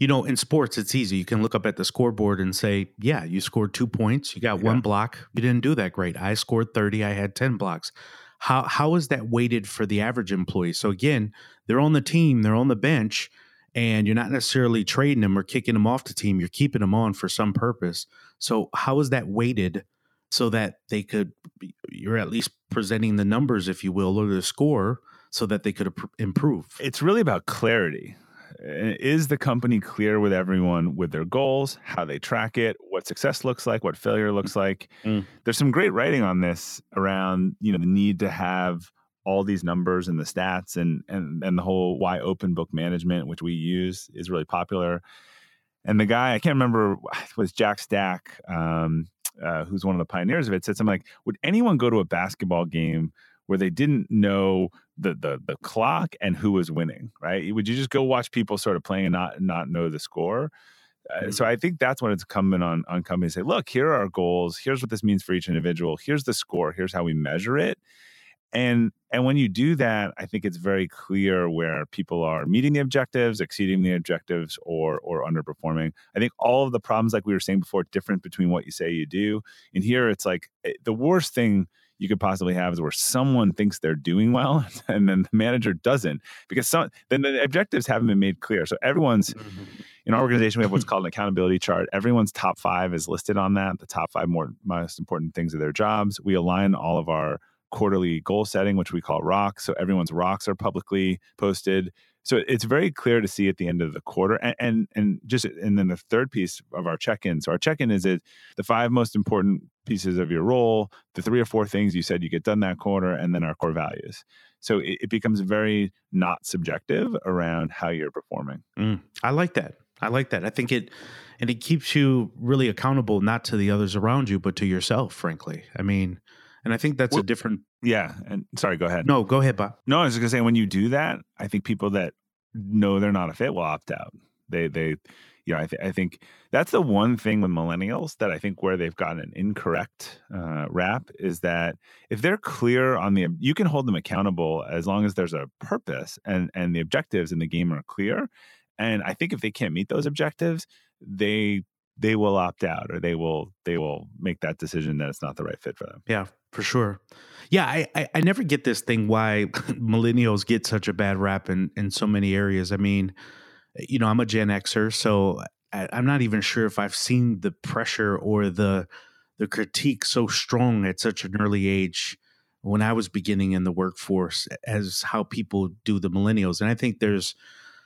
[0.00, 1.18] you know, in sports, it's easy.
[1.18, 4.34] You can look up at the scoreboard and say, yeah, you scored two points.
[4.34, 4.64] You got yeah.
[4.64, 5.28] one block.
[5.34, 6.16] You didn't do that great.
[6.18, 7.04] I scored 30.
[7.04, 7.92] I had 10 blocks.
[8.38, 10.72] How, how is that weighted for the average employee?
[10.72, 11.32] So, again,
[11.66, 13.30] they're on the team, they're on the bench,
[13.74, 16.40] and you're not necessarily trading them or kicking them off the team.
[16.40, 18.06] You're keeping them on for some purpose.
[18.38, 19.84] So, how is that weighted
[20.30, 21.32] so that they could,
[21.90, 25.72] you're at least presenting the numbers, if you will, or the score so that they
[25.74, 26.78] could improve?
[26.80, 28.16] It's really about clarity
[28.62, 33.44] is the company clear with everyone with their goals, how they track it, what success
[33.44, 34.88] looks like, what failure looks like?
[35.04, 35.24] Mm.
[35.44, 38.90] There's some great writing on this around, you know, the need to have
[39.24, 43.26] all these numbers and the stats and and and the whole why open book management,
[43.26, 45.02] which we use, is really popular.
[45.84, 46.96] And the guy, I can't remember,
[47.36, 49.06] was Jack Stack, um,
[49.42, 52.00] uh, who's one of the pioneers of it, said something like, "Would anyone go to
[52.00, 53.12] a basketball game
[53.46, 54.68] where they didn't know
[55.00, 57.54] the the the clock and who was winning, right?
[57.54, 60.50] Would you just go watch people sort of playing and not not know the score?
[61.08, 61.30] Uh, mm-hmm.
[61.30, 64.08] so I think that's when it's coming on on companies say, look, here are our
[64.08, 64.58] goals.
[64.58, 65.96] Here's what this means for each individual.
[65.96, 66.72] Here's the score.
[66.72, 67.78] Here's how we measure it.
[68.52, 72.72] And and when you do that, I think it's very clear where people are meeting
[72.72, 75.92] the objectives, exceeding the objectives, or or underperforming.
[76.16, 78.72] I think all of the problems, like we were saying before, different between what you
[78.72, 79.42] say you do.
[79.74, 81.68] And here, it's like eh, the worst thing
[82.00, 85.74] you could possibly have is where someone thinks they're doing well and then the manager
[85.74, 88.66] doesn't because some then the objectives haven't been made clear.
[88.66, 89.64] So everyone's mm-hmm.
[90.06, 91.88] in our organization we have what's called an accountability chart.
[91.92, 93.78] Everyone's top five is listed on that.
[93.78, 96.20] The top five more most important things of their jobs.
[96.20, 97.38] We align all of our
[97.70, 99.64] quarterly goal setting, which we call rocks.
[99.64, 101.92] So everyone's rocks are publicly posted.
[102.22, 105.20] So it's very clear to see at the end of the quarter, and and, and
[105.26, 107.40] just and then the third piece of our check-in.
[107.40, 108.22] So our check-in is it
[108.56, 112.22] the five most important pieces of your role, the three or four things you said
[112.22, 114.24] you get done that quarter, and then our core values.
[114.60, 118.62] So it, it becomes very not subjective around how you're performing.
[118.78, 119.74] Mm, I like that.
[120.02, 120.44] I like that.
[120.44, 120.90] I think it
[121.40, 125.14] and it keeps you really accountable, not to the others around you, but to yourself.
[125.14, 126.20] Frankly, I mean,
[126.64, 127.60] and I think that's well, a different.
[127.82, 128.14] Yeah.
[128.26, 129.06] And sorry, go ahead.
[129.06, 129.76] No, go ahead, Bob.
[129.86, 132.14] No, I was just gonna say when you do that, I think people that
[132.54, 134.14] know they're not a fit will opt out.
[134.48, 134.96] They they
[135.46, 138.62] you know I, th- I think that's the one thing with millennials that I think
[138.62, 141.76] where they've gotten an incorrect uh, rap is that
[142.10, 145.48] if they're clear on the you can hold them accountable as long as there's a
[145.60, 148.28] purpose and and the objectives in the game are clear.
[148.78, 150.66] And I think if they can't meet those objectives,
[151.00, 151.62] they
[151.98, 155.36] they will opt out or they will they will make that decision that it's not
[155.36, 156.02] the right fit for them.
[156.08, 156.26] Yeah.
[156.52, 157.00] For sure.
[157.50, 161.50] Yeah, I, I, I never get this thing why millennials get such a bad rap
[161.50, 162.70] in, in so many areas.
[162.70, 163.12] I mean,
[163.76, 165.40] you know, I'm a Gen Xer, so
[165.72, 168.86] I, I'm not even sure if I've seen the pressure or the
[169.38, 172.18] the critique so strong at such an early age
[172.60, 176.60] when I was beginning in the workforce as how people do the millennials.
[176.60, 177.34] And I think there's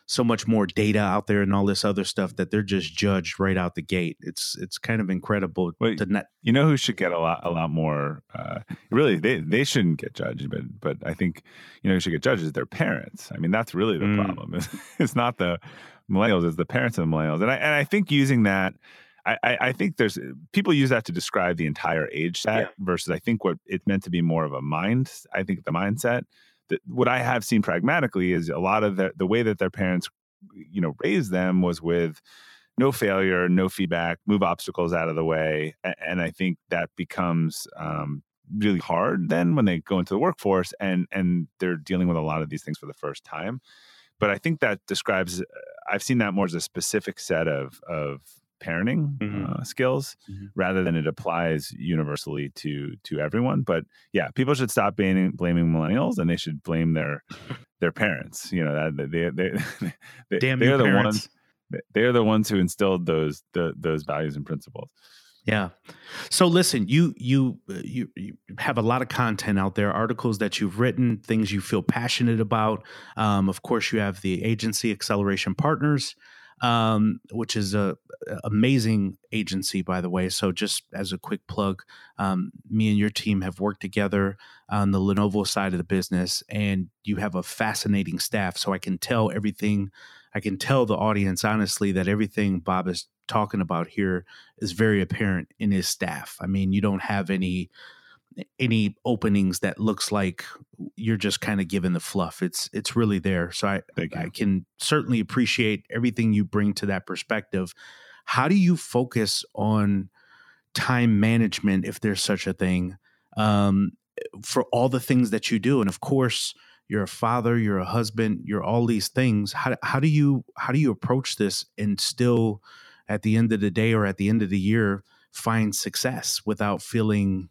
[0.06, 3.40] so much more data out there and all this other stuff that they're just judged
[3.40, 4.16] right out the gate.
[4.20, 6.26] It's it's kind of incredible to not.
[6.42, 8.22] You know who should get a lot a lot more?
[8.34, 11.42] Uh, really, they they shouldn't get judged, but but I think
[11.82, 13.30] you know who should get judged is their parents.
[13.34, 14.24] I mean, that's really the Mm.
[14.24, 14.60] problem.
[14.98, 15.58] It's, not the
[16.10, 17.40] millennials; it's the parents of the millennials.
[17.42, 18.74] And I and I think using that.
[19.26, 20.18] I, I I think there's
[20.52, 22.66] people use that to describe the entire age set Yeah.
[22.78, 25.10] versus I think what it's meant to be more of a mind.
[25.32, 26.24] I think the mindset
[26.86, 30.08] what I have seen pragmatically is a lot of the the way that their parents,
[30.54, 32.20] you know, raised them was with
[32.78, 35.74] no failure, no feedback, move obstacles out of the way,
[36.04, 38.22] and I think that becomes um,
[38.56, 42.22] really hard then when they go into the workforce and and they're dealing with a
[42.22, 43.60] lot of these things for the first time.
[44.20, 45.40] But I think that describes.
[45.40, 45.44] uh,
[45.90, 48.20] I've seen that more as a specific set of of
[48.62, 49.48] parenting Mhm.
[49.50, 50.48] uh, skills Mhm.
[50.54, 53.62] rather than it applies universally to to everyone.
[53.62, 57.22] But yeah, people should stop blaming blaming millennials and they should blame their
[57.80, 58.52] their parents.
[58.52, 59.50] You know that they they
[60.30, 61.28] they Damn they're the parents.
[61.70, 64.90] ones they're the ones who instilled those the, those values and principles.
[65.46, 65.70] Yeah.
[66.30, 70.38] So listen, you you uh, you you have a lot of content out there, articles
[70.38, 72.86] that you've written, things you feel passionate about.
[73.18, 76.14] Um, of course, you have the agency Acceleration Partners,
[76.62, 80.28] um, which is a, a amazing agency, by the way.
[80.28, 81.82] So just as a quick plug,
[82.18, 84.36] um, me and your team have worked together
[84.68, 88.56] on the Lenovo side of the business, and you have a fascinating staff.
[88.56, 89.90] So I can tell everything.
[90.34, 94.24] I can tell the audience honestly that everything Bob is talking about here
[94.58, 96.36] is very apparent in his staff.
[96.40, 97.70] I mean, you don't have any
[98.58, 100.44] any openings that looks like
[100.96, 102.42] you're just kind of given the fluff.
[102.42, 103.52] It's it's really there.
[103.52, 107.74] So I I can certainly appreciate everything you bring to that perspective.
[108.24, 110.08] How do you focus on
[110.74, 112.96] time management if there's such a thing
[113.36, 113.92] um,
[114.42, 115.80] for all the things that you do?
[115.80, 116.54] And of course,
[116.88, 119.52] you're a father, you're a husband, you're all these things.
[119.52, 122.60] How how do you how do you approach this and still
[123.08, 126.42] at the end of the day or at the end of the year find success
[126.46, 127.48] without feeling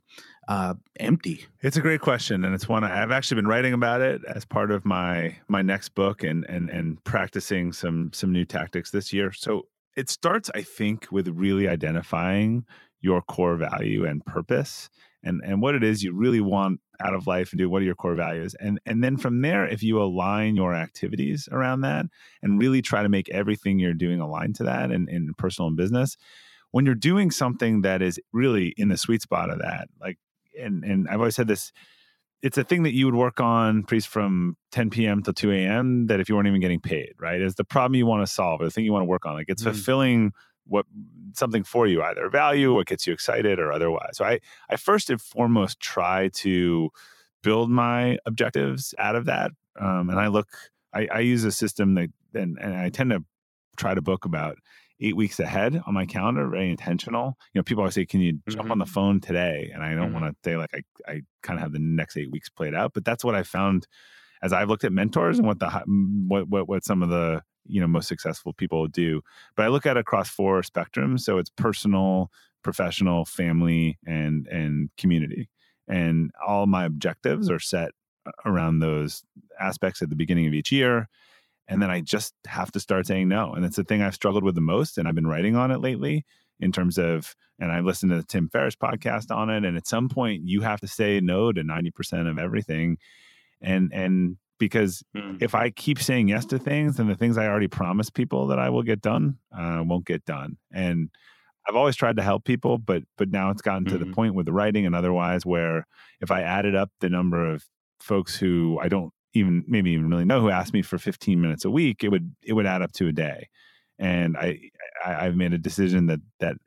[0.48, 1.46] uh, empty?
[1.62, 4.46] It's a great question, and it's one I- I've actually been writing about it as
[4.46, 9.14] part of my my next book, and and and practicing some some new tactics this
[9.14, 9.32] year.
[9.32, 12.66] So it starts, I think, with really identifying
[13.02, 14.90] your core value and purpose,
[15.24, 17.86] and and what it is you really want out of life, and do what are
[17.86, 22.06] your core values, and and then from there, if you align your activities around that,
[22.42, 25.78] and really try to make everything you're doing aligned to that, in, in personal and
[25.78, 26.18] business.
[26.72, 30.18] When you're doing something that is really in the sweet spot of that, like
[30.60, 31.72] and and I've always said this.
[32.42, 35.24] It's a thing that you would work on, priest, from 10 p.m.
[35.24, 36.08] till 2 a.m.
[36.08, 38.60] That if you weren't even getting paid, right, is the problem you want to solve,
[38.62, 39.34] or the thing you want to work on.
[39.34, 39.74] Like it's Mm.
[39.74, 40.34] fulfilling
[40.66, 40.86] what
[41.34, 44.18] something for you, either value, what gets you excited, or otherwise.
[44.18, 44.40] So I
[44.70, 46.90] I first and foremost try to
[47.44, 50.50] build my objectives out of that, um, and I look.
[50.96, 53.24] I, I use a system that, and, and I tend to
[53.78, 54.60] try to book about
[55.04, 57.38] eight weeks ahead on my calendar, very intentional.
[57.54, 60.12] You know, people always say, "Can you jump on the phone today?" And I don't
[60.12, 60.14] Mhm.
[60.14, 62.94] want to say like I I kind of have the next eight weeks played out,
[62.94, 63.88] but that's what I found
[64.42, 65.70] as I've looked at mentors and what the
[66.28, 69.22] what what what some of the you know most successful people do.
[69.56, 72.32] But I look at it across four spectrums, so it's personal,
[72.64, 75.50] professional, family, and and community,
[75.88, 77.92] and all my objectives are set
[78.46, 79.24] around those
[79.60, 81.10] aspects at the beginning of each year
[81.68, 83.54] and then I just have to start saying no.
[83.54, 84.98] And it's the thing I've struggled with the most.
[84.98, 86.26] And I've been writing on it lately
[86.60, 89.64] in terms of, and I listened to the Tim Ferriss podcast on it.
[89.66, 92.98] And at some point, you have to say no to 90% of everything.
[93.62, 95.04] And, and because
[95.42, 98.60] if I keep saying yes to things, then the things I already promised people that
[98.60, 100.58] I will get done uh, won't get done.
[100.72, 101.10] And
[101.68, 104.14] I've always tried to help people, but but now it's gotten to the Mhm.
[104.14, 105.88] point with the writing and otherwise where
[106.20, 107.64] if I added up the number of
[108.02, 111.66] folks who I don't even maybe even really know who asked me for 15 minutes
[111.66, 113.50] a week, it would it would add up to a day.
[114.00, 114.60] And I,
[115.06, 116.58] I I've made a decision that that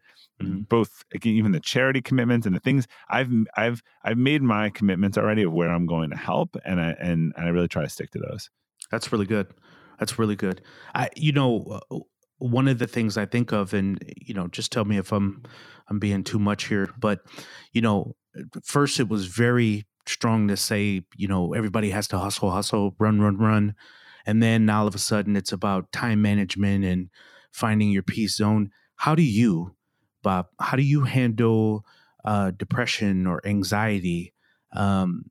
[0.42, 0.66] Mhm.
[0.68, 5.42] both even the charity commitments and the things I've I've I've made my commitments already
[5.42, 8.10] of where I'm going to help, and I and, and I really try to stick
[8.10, 8.50] to those.
[8.90, 9.52] That's really good.
[9.98, 10.62] That's really good.
[10.94, 11.80] I, you know,
[12.38, 15.42] one of the things I think of, and you know, just tell me if I'm
[15.88, 17.20] I'm being too much here, but
[17.72, 18.14] you know,
[18.62, 23.20] first it was very strong to say, you know, everybody has to hustle, hustle, run,
[23.20, 23.74] run, run,
[24.26, 27.10] and then all of a sudden it's about time management and
[27.52, 28.70] finding your peace zone.
[28.96, 29.74] How do you,
[30.22, 30.48] Bob?
[30.60, 31.84] How do you handle
[32.24, 34.34] uh, depression or anxiety
[34.72, 35.30] um,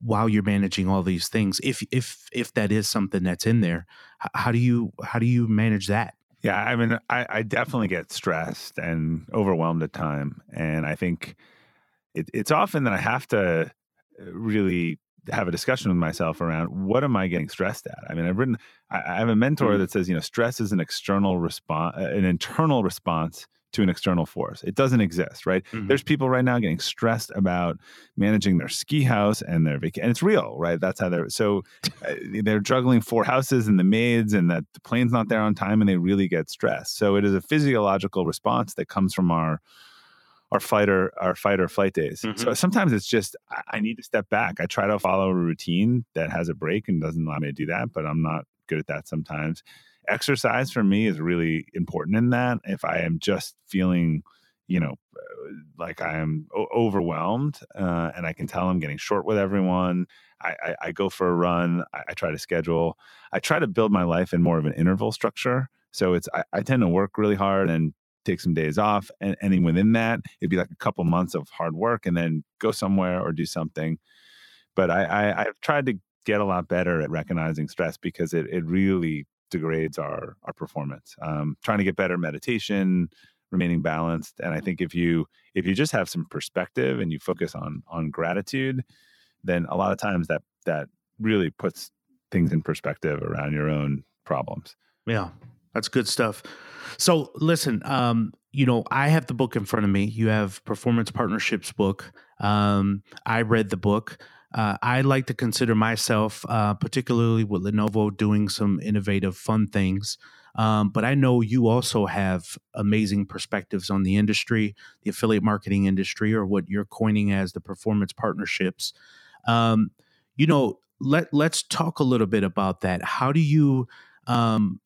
[0.00, 3.86] while you're managing all these things if if if that is something that's in there
[4.34, 8.12] how do you how do you manage that yeah i mean i, I definitely get
[8.12, 11.36] stressed and overwhelmed at time and i think
[12.14, 13.70] it, it's often that i have to
[14.18, 14.98] really
[15.32, 17.98] have a discussion with myself around what am I getting stressed at?
[18.08, 18.58] I mean, I've written,
[18.90, 19.80] I, I have a mentor mm-hmm.
[19.80, 24.24] that says, you know, stress is an external response, an internal response to an external
[24.24, 24.62] force.
[24.62, 25.62] It doesn't exist, right?
[25.72, 25.88] Mm-hmm.
[25.88, 27.76] There's people right now getting stressed about
[28.16, 30.04] managing their ski house and their vacation.
[30.04, 30.80] And it's real, right?
[30.80, 31.62] That's how they're so
[32.06, 35.54] uh, they're juggling four houses and the maids and that the plane's not there on
[35.54, 36.96] time and they really get stressed.
[36.96, 39.60] So it is a physiological response that comes from our
[40.52, 42.22] our fighter our fight or flight days.
[42.22, 42.40] Mm-hmm.
[42.40, 43.36] So sometimes it's just
[43.68, 44.60] I, need to step back.
[44.60, 47.52] I try to follow a routine that has a break and doesn't allow me to
[47.52, 49.62] do that, but I'm not good at that sometimes.
[50.08, 52.58] Exercise for me is really important in that.
[52.64, 54.22] If I am just feeling,
[54.68, 58.98] you know, uh, like I am o- overwhelmed uh, and I can tell I'm getting
[58.98, 60.06] short with everyone,
[60.40, 61.82] I, I, I go for a run.
[61.92, 62.96] I, I, try to schedule.
[63.32, 65.70] I try to build my life in more of an interval structure.
[65.90, 67.94] So it's I, I tend to work really hard and
[68.26, 71.48] take some days off and, and within that it'd be like a couple months of
[71.50, 73.98] hard work and then go somewhere or do something.
[74.74, 78.46] But I, I i've tried to get a lot better at recognizing stress because it,
[78.50, 81.14] it really degrades our our performance.
[81.22, 83.08] Um, trying to get better meditation
[83.52, 85.24] remaining balanced and i think if you
[85.54, 88.84] if you just have some perspective and you focus on on gratitude
[89.44, 90.88] then a lot of times that that
[91.20, 91.92] really puts
[92.32, 94.74] things in perspective around your own problems.
[95.06, 95.28] Yeah
[95.76, 96.42] that's good stuff.
[96.98, 100.04] So listen, um, you know, I have the book in front of me.
[100.04, 102.12] You have Performance Partnerships book.
[102.40, 104.18] Um, I read the book.
[104.54, 110.16] Uh, I like to consider myself, uh, particularly with Lenovo, doing some innovative, fun things.
[110.54, 115.84] Um, but I know you also have amazing perspectives on the industry, the affiliate marketing
[115.84, 118.94] industry, or what you're coining as the performance partnerships.
[119.46, 119.90] Um,
[120.36, 123.02] you know, let let's talk a little bit about that.
[123.02, 123.86] How do you
[124.26, 124.80] um,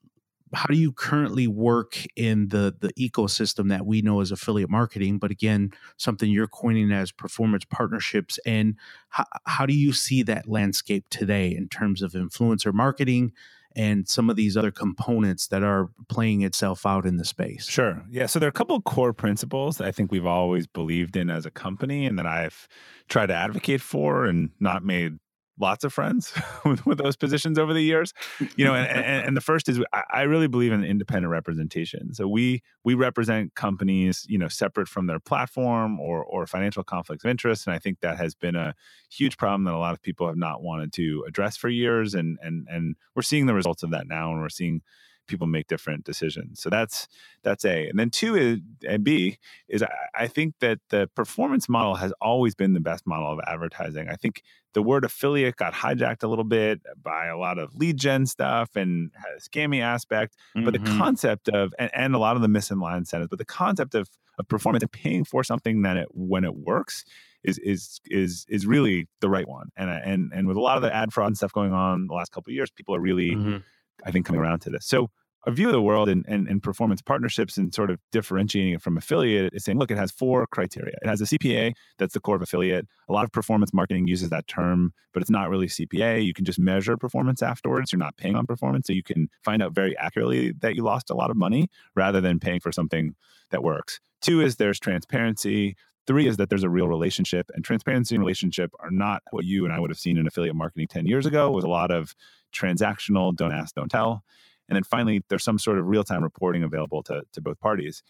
[0.53, 5.19] how do you currently work in the the ecosystem that we know as affiliate marketing
[5.19, 8.75] but again something you're coining as performance partnerships and
[9.11, 13.33] how, how do you see that landscape today in terms of influencer marketing
[13.77, 17.69] and some of these other components that are playing itself out in the space?
[17.69, 18.05] Sure.
[18.11, 21.31] Yeah so there are a couple core principles that i think we've always believed in
[21.31, 22.69] as a company and that i've
[23.09, 25.19] tried to advocate for and not made
[25.61, 26.33] lots of friends
[26.65, 28.13] with, with, those positions over the years
[28.57, 32.13] you know and, and, and the first is I, I, really believe in independent representation.
[32.15, 37.25] So we we represent companies you know separate from their platform or or financial conflicts
[37.25, 38.75] of interest and i think that has been a
[39.11, 42.39] huge problem that a lot of people have not wanted to address for years and
[42.43, 44.83] and and we're seeing the results of that now and we're seeing
[45.31, 46.61] people make different decisions.
[46.61, 47.09] So that's
[47.43, 47.89] that's A.
[47.89, 52.13] And then two is and B is I, I think that the performance model has
[52.21, 54.09] always been the best model of advertising.
[54.09, 54.43] I think
[54.75, 58.77] the word affiliate got hijacked a little bit by a lot of lead gen stuff
[58.77, 60.37] and has scammy aspect.
[60.57, 60.65] Mm-hmm.
[60.65, 60.99] But the mm-hmm.
[60.99, 64.09] concept of and, and a lot of the misaligned incentives, but the concept of
[64.39, 67.05] of performance and paying for something that it when it works
[67.43, 69.69] is is is is really the right one.
[69.77, 72.15] And and and with a lot of the ad fraud and stuff going on the
[72.15, 73.59] last couple of years, people are really, mm-hmm.
[74.05, 74.87] I think, coming around to this.
[74.87, 75.11] So
[75.47, 78.83] a view of the world and, and, and, performance partnerships and sort of differentiating it
[78.83, 80.95] from affiliate is saying, look, it has four criteria.
[81.03, 82.87] It has a CPA, that's the core of affiliate.
[83.09, 86.25] A lot of performance marketing uses that term, but it's not really CPA.
[86.25, 87.93] You can just measure performance afterwards.
[87.93, 88.87] You're not paying on performance.
[88.87, 92.21] So you can find out very accurately that you lost a lot of money rather
[92.21, 93.15] than paying for something
[93.51, 94.01] that works.
[94.21, 95.77] Two is there's transparency.
[96.07, 99.65] Three is that there's a real relationship, and transparency and relationship are not what you
[99.65, 101.49] and I would have seen in affiliate marketing 10 years ago.
[101.49, 102.15] It was a lot of
[102.53, 104.25] transactional, don't ask, don't tell.
[104.71, 108.03] And then finally, there's some sort of real time reporting available to, to both parties.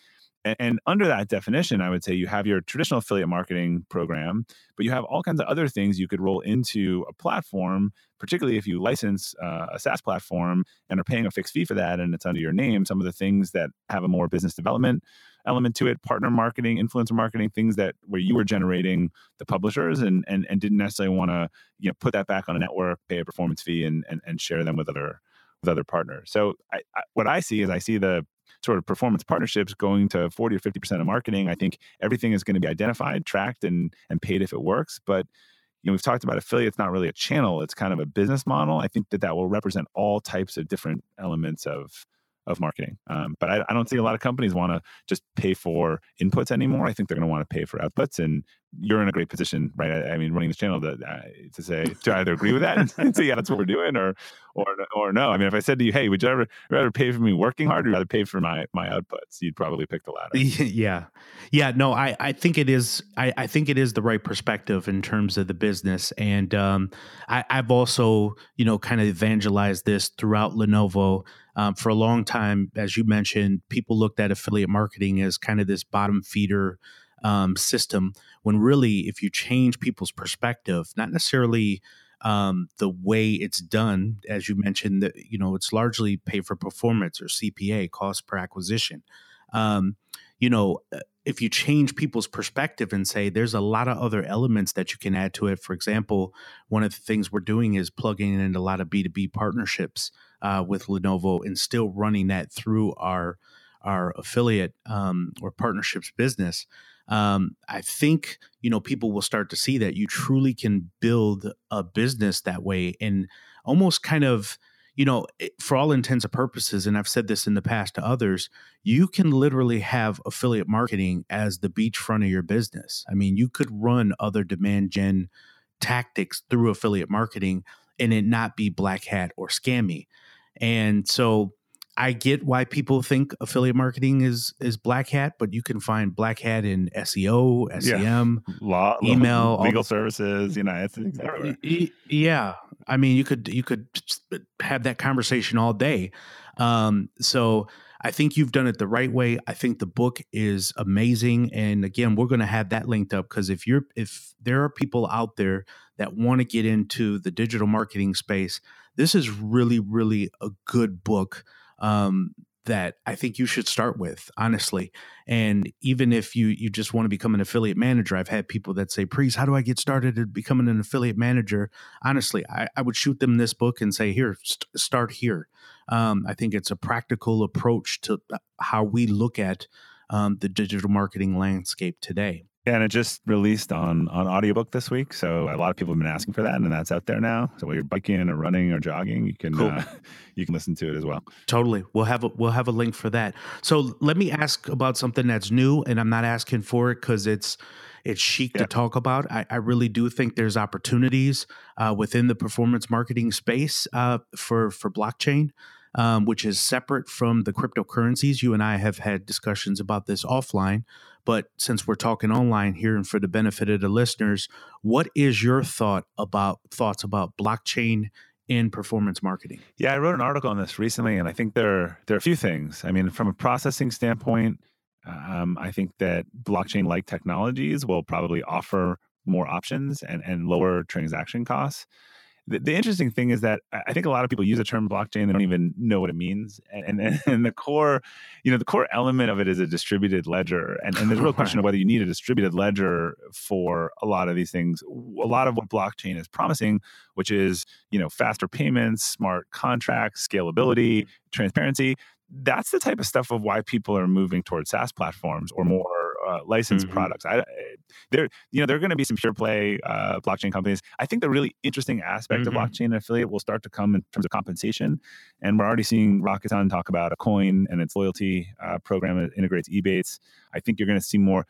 [0.44, 4.46] And, and, under that definition, I would say you have your traditional affiliate marketing program,
[4.76, 8.56] but you have all kinds of other things you could roll into a platform, particularly
[8.56, 12.00] if you license uh, a SaaS platform and are paying a fixed fee for that
[12.00, 12.86] and it's under your name.
[12.86, 15.02] Some of the things that have a more business development
[15.46, 20.00] element to it, partner marketing, influencer marketing, things that where you were generating the publishers
[20.00, 21.48] and and, and didn't necessarily want to
[21.78, 24.40] you know put that back on a network, pay a performance fee, and and, and
[24.40, 25.20] share them with other
[25.62, 26.30] with other partners.
[26.30, 28.26] So I, I, what I see is I see the
[28.64, 31.48] sort of performance partnerships going to 40 or 50% of marketing.
[31.48, 35.00] I think everything is going to be identified, tracked, and and paid if it works.
[35.04, 35.26] But
[35.82, 38.46] you know, we've talked about affiliates not really a channel; it's kind of a business
[38.46, 38.78] model.
[38.78, 42.06] I think that that will represent all types of different elements of
[42.46, 42.98] of marketing.
[43.08, 46.00] Um, but I, I, don't see a lot of companies want to just pay for
[46.20, 46.86] inputs anymore.
[46.86, 48.44] I think they're going to want to pay for outputs, and
[48.78, 49.90] you're in a great position, right?
[49.90, 51.22] I, I mean, running this channel to, uh,
[51.54, 54.14] to say to either agree with that and say, yeah, that's what we're doing, or
[54.54, 55.30] or or no.
[55.30, 57.32] I mean, if I said to you, hey, would you ever rather pay for me
[57.32, 59.40] working hard, or rather pay for my my outputs?
[59.40, 60.38] You'd probably pick the latter.
[60.70, 61.06] Yeah,
[61.50, 61.72] yeah.
[61.74, 63.02] No, I I think it is.
[63.16, 66.90] I I think it is the right perspective in terms of the business, and um,
[67.28, 71.24] I I've also you know kind of evangelized this throughout Lenovo.
[71.56, 75.60] Um, for a long time, as you mentioned, people looked at affiliate marketing as kind
[75.60, 76.78] of this bottom feeder
[77.22, 78.12] um, system
[78.42, 81.82] when really if you change people's perspective not necessarily
[82.22, 86.56] um, the way it's done as you mentioned that you know it's largely pay for
[86.56, 89.02] performance or cpa cost per acquisition.
[89.52, 89.96] Um,
[90.40, 94.24] you know uh, if you change people's perspective and say there's a lot of other
[94.24, 96.34] elements that you can add to it for example
[96.68, 100.10] one of the things we're doing is plugging in a lot of b2b partnerships
[100.42, 103.38] uh, with lenovo and still running that through our
[103.82, 106.66] our affiliate um, or partnerships business
[107.10, 111.52] um, I think you know people will start to see that you truly can build
[111.70, 113.28] a business that way and
[113.64, 114.56] almost kind of
[114.94, 115.26] you know
[115.60, 118.48] for all intents and purposes and I've said this in the past to others
[118.82, 123.04] you can literally have affiliate marketing as the beachfront of your business.
[123.10, 125.28] I mean you could run other demand gen
[125.80, 127.64] tactics through affiliate marketing
[127.98, 130.06] and it not be black hat or scammy.
[130.60, 131.52] And so
[132.00, 136.16] I get why people think affiliate marketing is is black hat, but you can find
[136.16, 138.54] black hat in SEO, SEM, yeah.
[138.62, 140.56] law, email, legal services.
[140.56, 141.58] You know, it's, it's everywhere.
[142.08, 142.54] Yeah,
[142.88, 143.86] I mean, you could you could
[144.62, 146.12] have that conversation all day.
[146.56, 147.68] Um, so
[148.00, 149.38] I think you've done it the right way.
[149.46, 153.28] I think the book is amazing, and again, we're going to have that linked up
[153.28, 155.66] because if you're if there are people out there
[155.98, 158.62] that want to get into the digital marketing space,
[158.96, 161.44] this is really really a good book
[161.80, 162.34] um,
[162.66, 164.92] that I think you should start with, honestly.
[165.26, 168.74] And even if you you just want to become an affiliate manager, I've had people
[168.74, 171.70] that say, "Priest, how do I get started at becoming an affiliate manager?"
[172.04, 175.48] Honestly, I, I would shoot them this book and say, "Here, st- start here."
[175.88, 179.66] Um, I think it's a practical approach to uh, how we look at
[180.10, 182.44] um, the digital marketing landscape today.
[182.70, 185.12] Yeah, and it just released on on audiobook this week.
[185.12, 187.50] So a lot of people have been asking for that, and that's out there now.
[187.56, 189.70] So while you're biking or running or jogging, you can cool.
[189.70, 189.82] uh,
[190.36, 191.24] you can listen to it as well.
[191.46, 193.34] Totally, we'll have a, we'll have a link for that.
[193.60, 197.26] So let me ask about something that's new, and I'm not asking for it because
[197.26, 197.56] it's
[198.04, 198.60] it's chic yeah.
[198.60, 199.28] to talk about.
[199.32, 204.70] I, I, really do think there's opportunities uh, within the performance marketing space uh, for
[204.70, 205.50] for blockchain
[205.94, 208.42] um, which is separate from the cryptocurrencies.
[208.42, 210.84] You and I have had discussions about this offline,
[211.24, 214.48] but since we're talking online here and for the benefit of the listeners,
[214.82, 218.10] what is your thought about thoughts about blockchain
[218.48, 219.60] in performance marketing?
[219.76, 222.22] Yeah, I wrote an article on this recently, and I think there there are a
[222.22, 222.84] few things.
[222.84, 224.60] I mean, from a processing standpoint,
[225.06, 231.44] um, I think that blockchain-like technologies will probably offer more options and, and lower transaction
[231.44, 231.86] costs
[232.46, 234.88] the, the, interesting thing is that I think a lot of people use the term
[234.88, 238.02] blockchain they don't even know what it means, and, and, and the core,
[238.44, 241.22] you know, the core element of it is a distributed ledger, and, and there's a
[241.22, 244.82] real question of whether you need a distributed ledger for a lot of these things.
[244.82, 246.80] A lot of what blockchain is promising,
[247.14, 251.96] which is you know faster payments, smart contracts, scalability, transparency.
[252.32, 255.99] That's the type of stuff of why people are moving towards SaaS platforms or more
[256.30, 256.94] uh, licensed mm-hmm.
[256.94, 257.26] products.
[257.26, 257.44] I,
[258.10, 260.80] there, you know, there are going to be some pure play uh, blockchain companies.
[260.98, 262.56] I think the really interesting aspect mm-hmm.
[262.56, 265.00] of blockchain affiliate will start to come in terms of compensation,
[265.42, 269.30] and we're already seeing Rakuten talk about a coin and its loyalty uh, program that
[269.36, 270.18] integrates Ebates.
[270.54, 271.46] I think you're going to see more.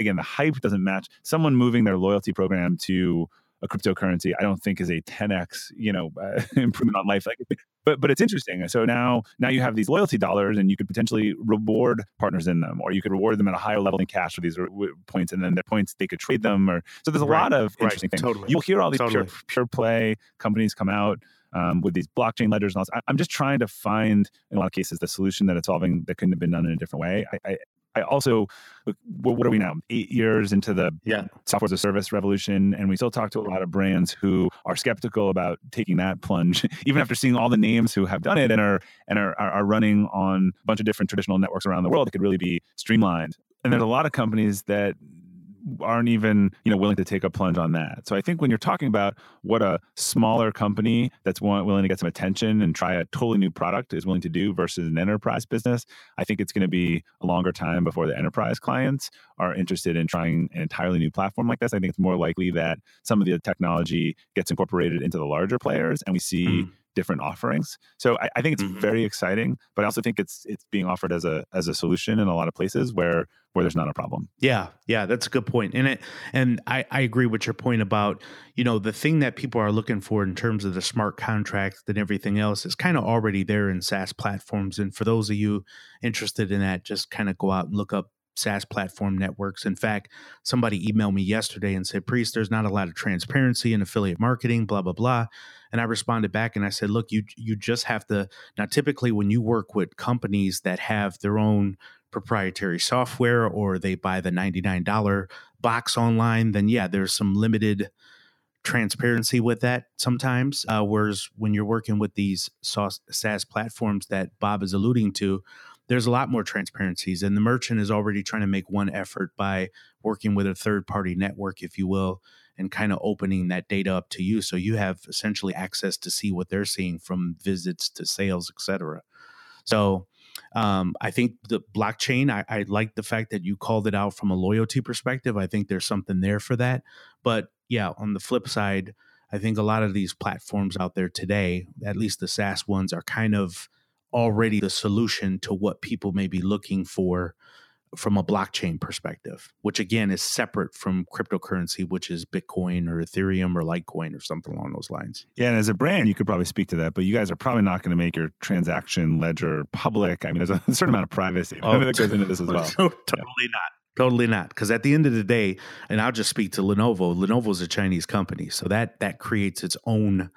[0.00, 3.28] Again, the hype doesn't match someone moving their loyalty program to
[3.62, 7.26] a cryptocurrency, I don't think is a 10x, you know, uh, improvement on life.
[7.26, 7.38] Like,
[7.84, 8.66] but but it's interesting.
[8.68, 12.60] So now now you have these loyalty dollars, and you could potentially reward partners in
[12.60, 14.58] them, or you could reward them at a higher level in cash for these
[15.06, 16.68] points, and then their points they could trade them.
[16.68, 18.22] Or so there's a right, lot of interesting right, things.
[18.22, 18.48] Totally.
[18.50, 19.24] You'll hear all these totally.
[19.24, 21.20] pure, pure play companies come out.
[21.54, 23.02] Um, with these blockchain ledgers and all this.
[23.06, 25.66] I, am just trying to find, in a lot of cases, the solution that it's
[25.66, 27.26] solving that couldn't have been done in a different way.
[27.30, 27.56] I, I,
[27.94, 28.46] I also,
[29.20, 29.74] what are we now?
[29.90, 31.26] Eight years into the yeah.
[31.46, 34.48] software as a service revolution, and we still talk to a lot of brands who
[34.64, 38.38] are skeptical about taking that plunge, even after seeing all the names who have done
[38.38, 41.82] it and are and are, are running on a bunch of different traditional networks around
[41.82, 42.08] the world.
[42.08, 43.36] It could really be streamlined.
[43.64, 44.96] And there's a lot of companies that
[45.80, 48.06] aren't even you know willing to take a plunge on that.
[48.06, 51.98] So I think when you're talking about what a smaller company that's willing to get
[51.98, 55.46] some attention and try a totally new product is willing to do versus an enterprise
[55.46, 55.84] business,
[56.18, 59.96] I think it's going to be a longer time before the enterprise clients are interested
[59.96, 61.72] in trying an entirely new platform like this.
[61.72, 65.58] I think it's more likely that some of the technology gets incorporated into the larger
[65.58, 66.46] players, and we see.
[66.46, 67.78] Mm different offerings.
[67.98, 68.80] So I, I think it's Mhm.
[68.80, 72.18] very exciting, but I also think it's it's being offered as a as a solution
[72.18, 74.28] in a lot of places where where there's not a problem.
[74.38, 75.74] Yeah, yeah, that's a good point.
[75.74, 76.00] And it
[76.32, 78.22] and I, I agree with your point about,
[78.54, 81.82] you know, the thing that people are looking for in terms of the smart contracts
[81.86, 84.78] and everything else is kind of already there in SaaS platforms.
[84.78, 85.64] And for those of you
[86.02, 89.66] interested in that, just kind of go out and look up SaaS platform networks.
[89.66, 90.08] In fact,
[90.42, 94.18] somebody emailed me yesterday and said, Priest, there's not a lot of transparency in affiliate
[94.18, 95.26] marketing, blah, blah, blah.
[95.72, 99.10] And I responded back and I said, look, you you just have to now typically
[99.10, 101.76] when you work with companies that have their own
[102.10, 107.90] proprietary software or they buy the $99 box online, then yeah, there's some limited
[108.62, 110.64] transparency with that sometimes.
[110.68, 115.42] Uh, whereas when you're working with these SaaS SaaS platforms that Bob is alluding to,
[115.88, 117.22] there's a lot more transparencies.
[117.22, 119.70] And the merchant is already trying to make one effort by
[120.02, 122.20] working with a third party network, if you will,
[122.62, 124.40] and kind of opening that data up to you.
[124.40, 128.60] So you have essentially access to see what they're seeing from visits to sales, et
[128.62, 129.02] cetera.
[129.64, 130.06] So
[130.54, 134.14] um, I think the blockchain, I, I like the fact that you called it out
[134.14, 135.36] from a loyalty perspective.
[135.36, 136.82] I think there's something there for that.
[137.22, 138.94] But yeah, on the flip side,
[139.32, 142.92] I think a lot of these platforms out there today, at least the SaaS ones,
[142.92, 143.68] are kind of
[144.12, 147.34] already the solution to what people may be looking for
[147.96, 153.54] from a blockchain perspective, which again is separate from cryptocurrency, which is Bitcoin or Ethereum
[153.56, 155.26] or Litecoin or something along those lines.
[155.36, 157.36] Yeah, and as a brand, you could probably speak to that, but you guys are
[157.36, 160.24] probably not going to make your transaction ledger public.
[160.24, 162.64] I mean, there's a certain amount of privacy Oh, that goes into this as well.
[162.64, 163.72] So, totally not.
[163.94, 164.48] Totally not.
[164.48, 165.58] Because at the end of the day,
[165.90, 167.14] and I'll just speak to Lenovo.
[167.14, 170.30] Lenovo's a Chinese company, so that that creates its own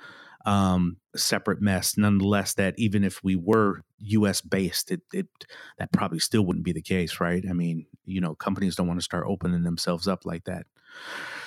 [0.45, 1.97] um, separate mess.
[1.97, 4.41] Nonetheless, that even if we were U.S.
[4.41, 5.27] based, it, it
[5.77, 7.43] that probably still wouldn't be the case, right?
[7.49, 10.65] I mean, you know, companies don't want to start opening themselves up like that.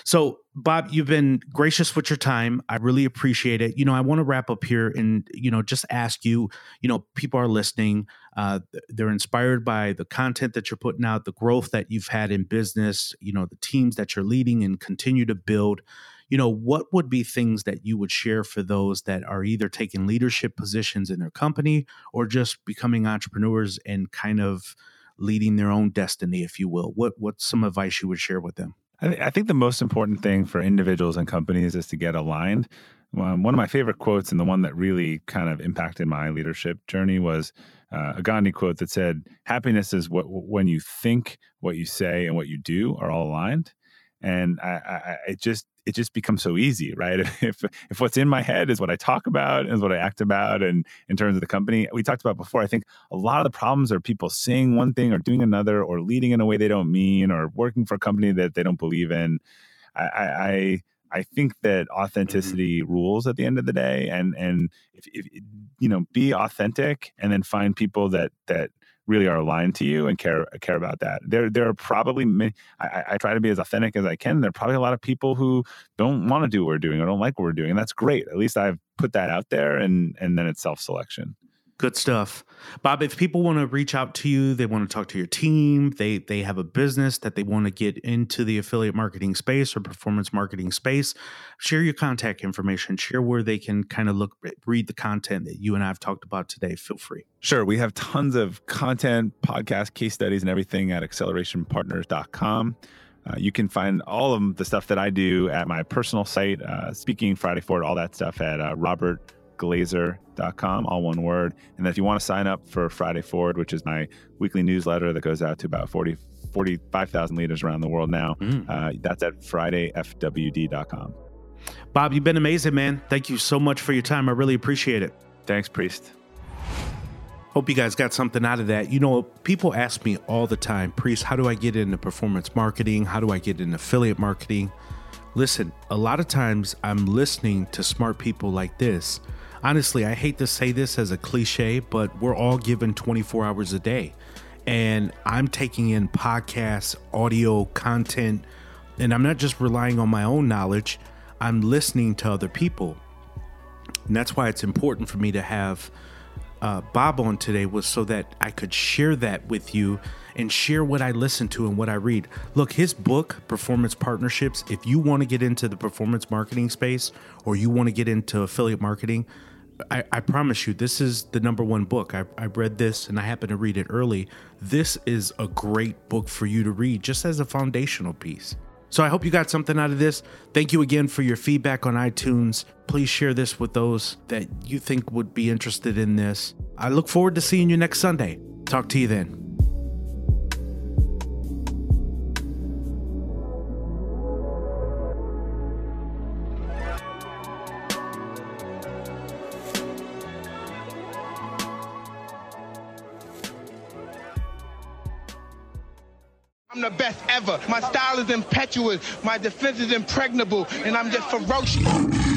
[0.04, 2.62] So, Bob, you've been gracious with your time.
[2.68, 3.76] I really appreciate it.
[3.76, 6.48] You know, I want to wrap up here and, you know, just ask you,
[6.80, 8.06] you know, people are listening.
[8.36, 12.30] Uh, they're inspired by the content that you're putting out, the growth that you've had
[12.30, 15.82] in business, you know, the teams that you're leading and continue to build.
[16.28, 19.68] You know, what would be things that you would share for those that are either
[19.68, 24.76] taking leadership positions in their company or just becoming entrepreneurs and kind of
[25.18, 26.92] leading their own destiny, if you will?
[26.94, 28.74] What what's some advice you would share with them?
[29.00, 32.14] I, th- I think the most important thing for individuals and companies is to get
[32.14, 32.68] aligned.
[33.16, 36.28] Um, one of my favorite quotes, and the one that really kind of impacted my
[36.30, 37.52] leadership journey, was
[37.90, 42.26] uh, a Gandhi quote that said, "Happiness is what when you think, what you say,
[42.26, 43.72] and what you do are all aligned."
[44.20, 47.20] And I, I, it just it just becomes so easy, right?
[47.40, 49.96] If if what's in my head is what I talk about and is what I
[49.96, 53.16] act about, and in terms of the company we talked about before, I think a
[53.16, 56.42] lot of the problems are people saying one thing or doing another, or leading in
[56.42, 59.38] a way they don't mean, or working for a company that they don't believe in.
[59.96, 62.92] I I, I think that authenticity mm-hmm.
[62.92, 65.26] rules at the end of the day, and and if, if
[65.80, 68.70] you know, be authentic, and then find people that that
[69.08, 71.20] really are aligned to you and care care about that.
[71.24, 74.40] There there are probably many, I, I, try to be as authentic as I can.
[74.40, 75.64] There are probably a lot of people who
[75.96, 77.92] don't want to do what we're doing or don't like what we're doing, and that's
[77.92, 78.28] great.
[78.28, 81.34] At least I've put that out there, and and then it's self selection.
[81.78, 82.44] Good stuff.
[82.82, 85.28] Bob, if people want to reach out to you, they want to talk to your
[85.28, 89.36] team, they they have a business that they want to get into the affiliate marketing
[89.36, 91.14] space or performance marketing space,
[91.58, 95.60] share your contact information, share where they can kind of look read the content that
[95.60, 96.74] you and I have talked about today.
[96.74, 97.24] Feel free.
[97.38, 97.64] Sure.
[97.64, 102.76] We have tons of content, podcast, case studies, and everything at accelerationpartners.com.
[103.26, 106.60] Uh, you can find all of the stuff that I do at my personal site,
[106.62, 109.20] uh, Speaking Friday Forward, all that stuff at uh, Robert
[109.58, 111.54] glazer.com, all one word.
[111.76, 115.12] And if you want to sign up for Friday Forward, which is my weekly newsletter
[115.12, 116.16] that goes out to about 40,
[116.52, 118.64] 45,000 leaders around the world now, mm.
[118.68, 121.14] uh, that's at fridayfwd.com.
[121.92, 123.02] Bob, you've been amazing, man.
[123.08, 124.28] Thank you so much for your time.
[124.28, 125.12] I really appreciate it.
[125.46, 126.12] Thanks, Priest.
[127.50, 128.92] Hope you guys got something out of that.
[128.92, 132.54] You know, people ask me all the time, Priest, how do I get into performance
[132.54, 133.06] marketing?
[133.06, 134.70] How do I get into affiliate marketing?
[135.34, 139.20] Listen, a lot of times I'm listening to smart people like this
[139.62, 143.72] honestly, I hate to say this as a cliche, but we're all given 24 hours
[143.72, 144.14] a day.
[144.66, 148.44] And I'm taking in podcasts, audio content,
[148.98, 150.98] and I'm not just relying on my own knowledge,
[151.40, 152.96] I'm listening to other people.
[154.06, 155.90] And that's why it's important for me to have
[156.60, 160.00] uh, Bob on today was so that I could share that with you
[160.34, 162.28] and share what I listen to and what I read.
[162.54, 167.12] Look, his book, Performance Partnerships, if you want to get into the performance marketing space
[167.44, 169.26] or you want to get into affiliate marketing,
[169.90, 172.14] I, I, promise you, this is the number one book.
[172.14, 174.28] I, I read this and I happen to read it early.
[174.60, 178.56] This is a great book for you to read just as a foundational piece.
[178.90, 180.22] So I hope you got something out of this.
[180.54, 182.64] Thank you again for your feedback on iTunes.
[182.86, 186.54] Please share this with those that you think would be interested in this.
[186.76, 188.40] I look forward to seeing you next Sunday.
[188.64, 189.47] Talk to you then.
[206.88, 207.60] The best ever.
[207.68, 209.00] My style is impetuous.
[209.22, 210.66] My defense is impregnable.
[210.84, 212.27] And I'm just ferocious.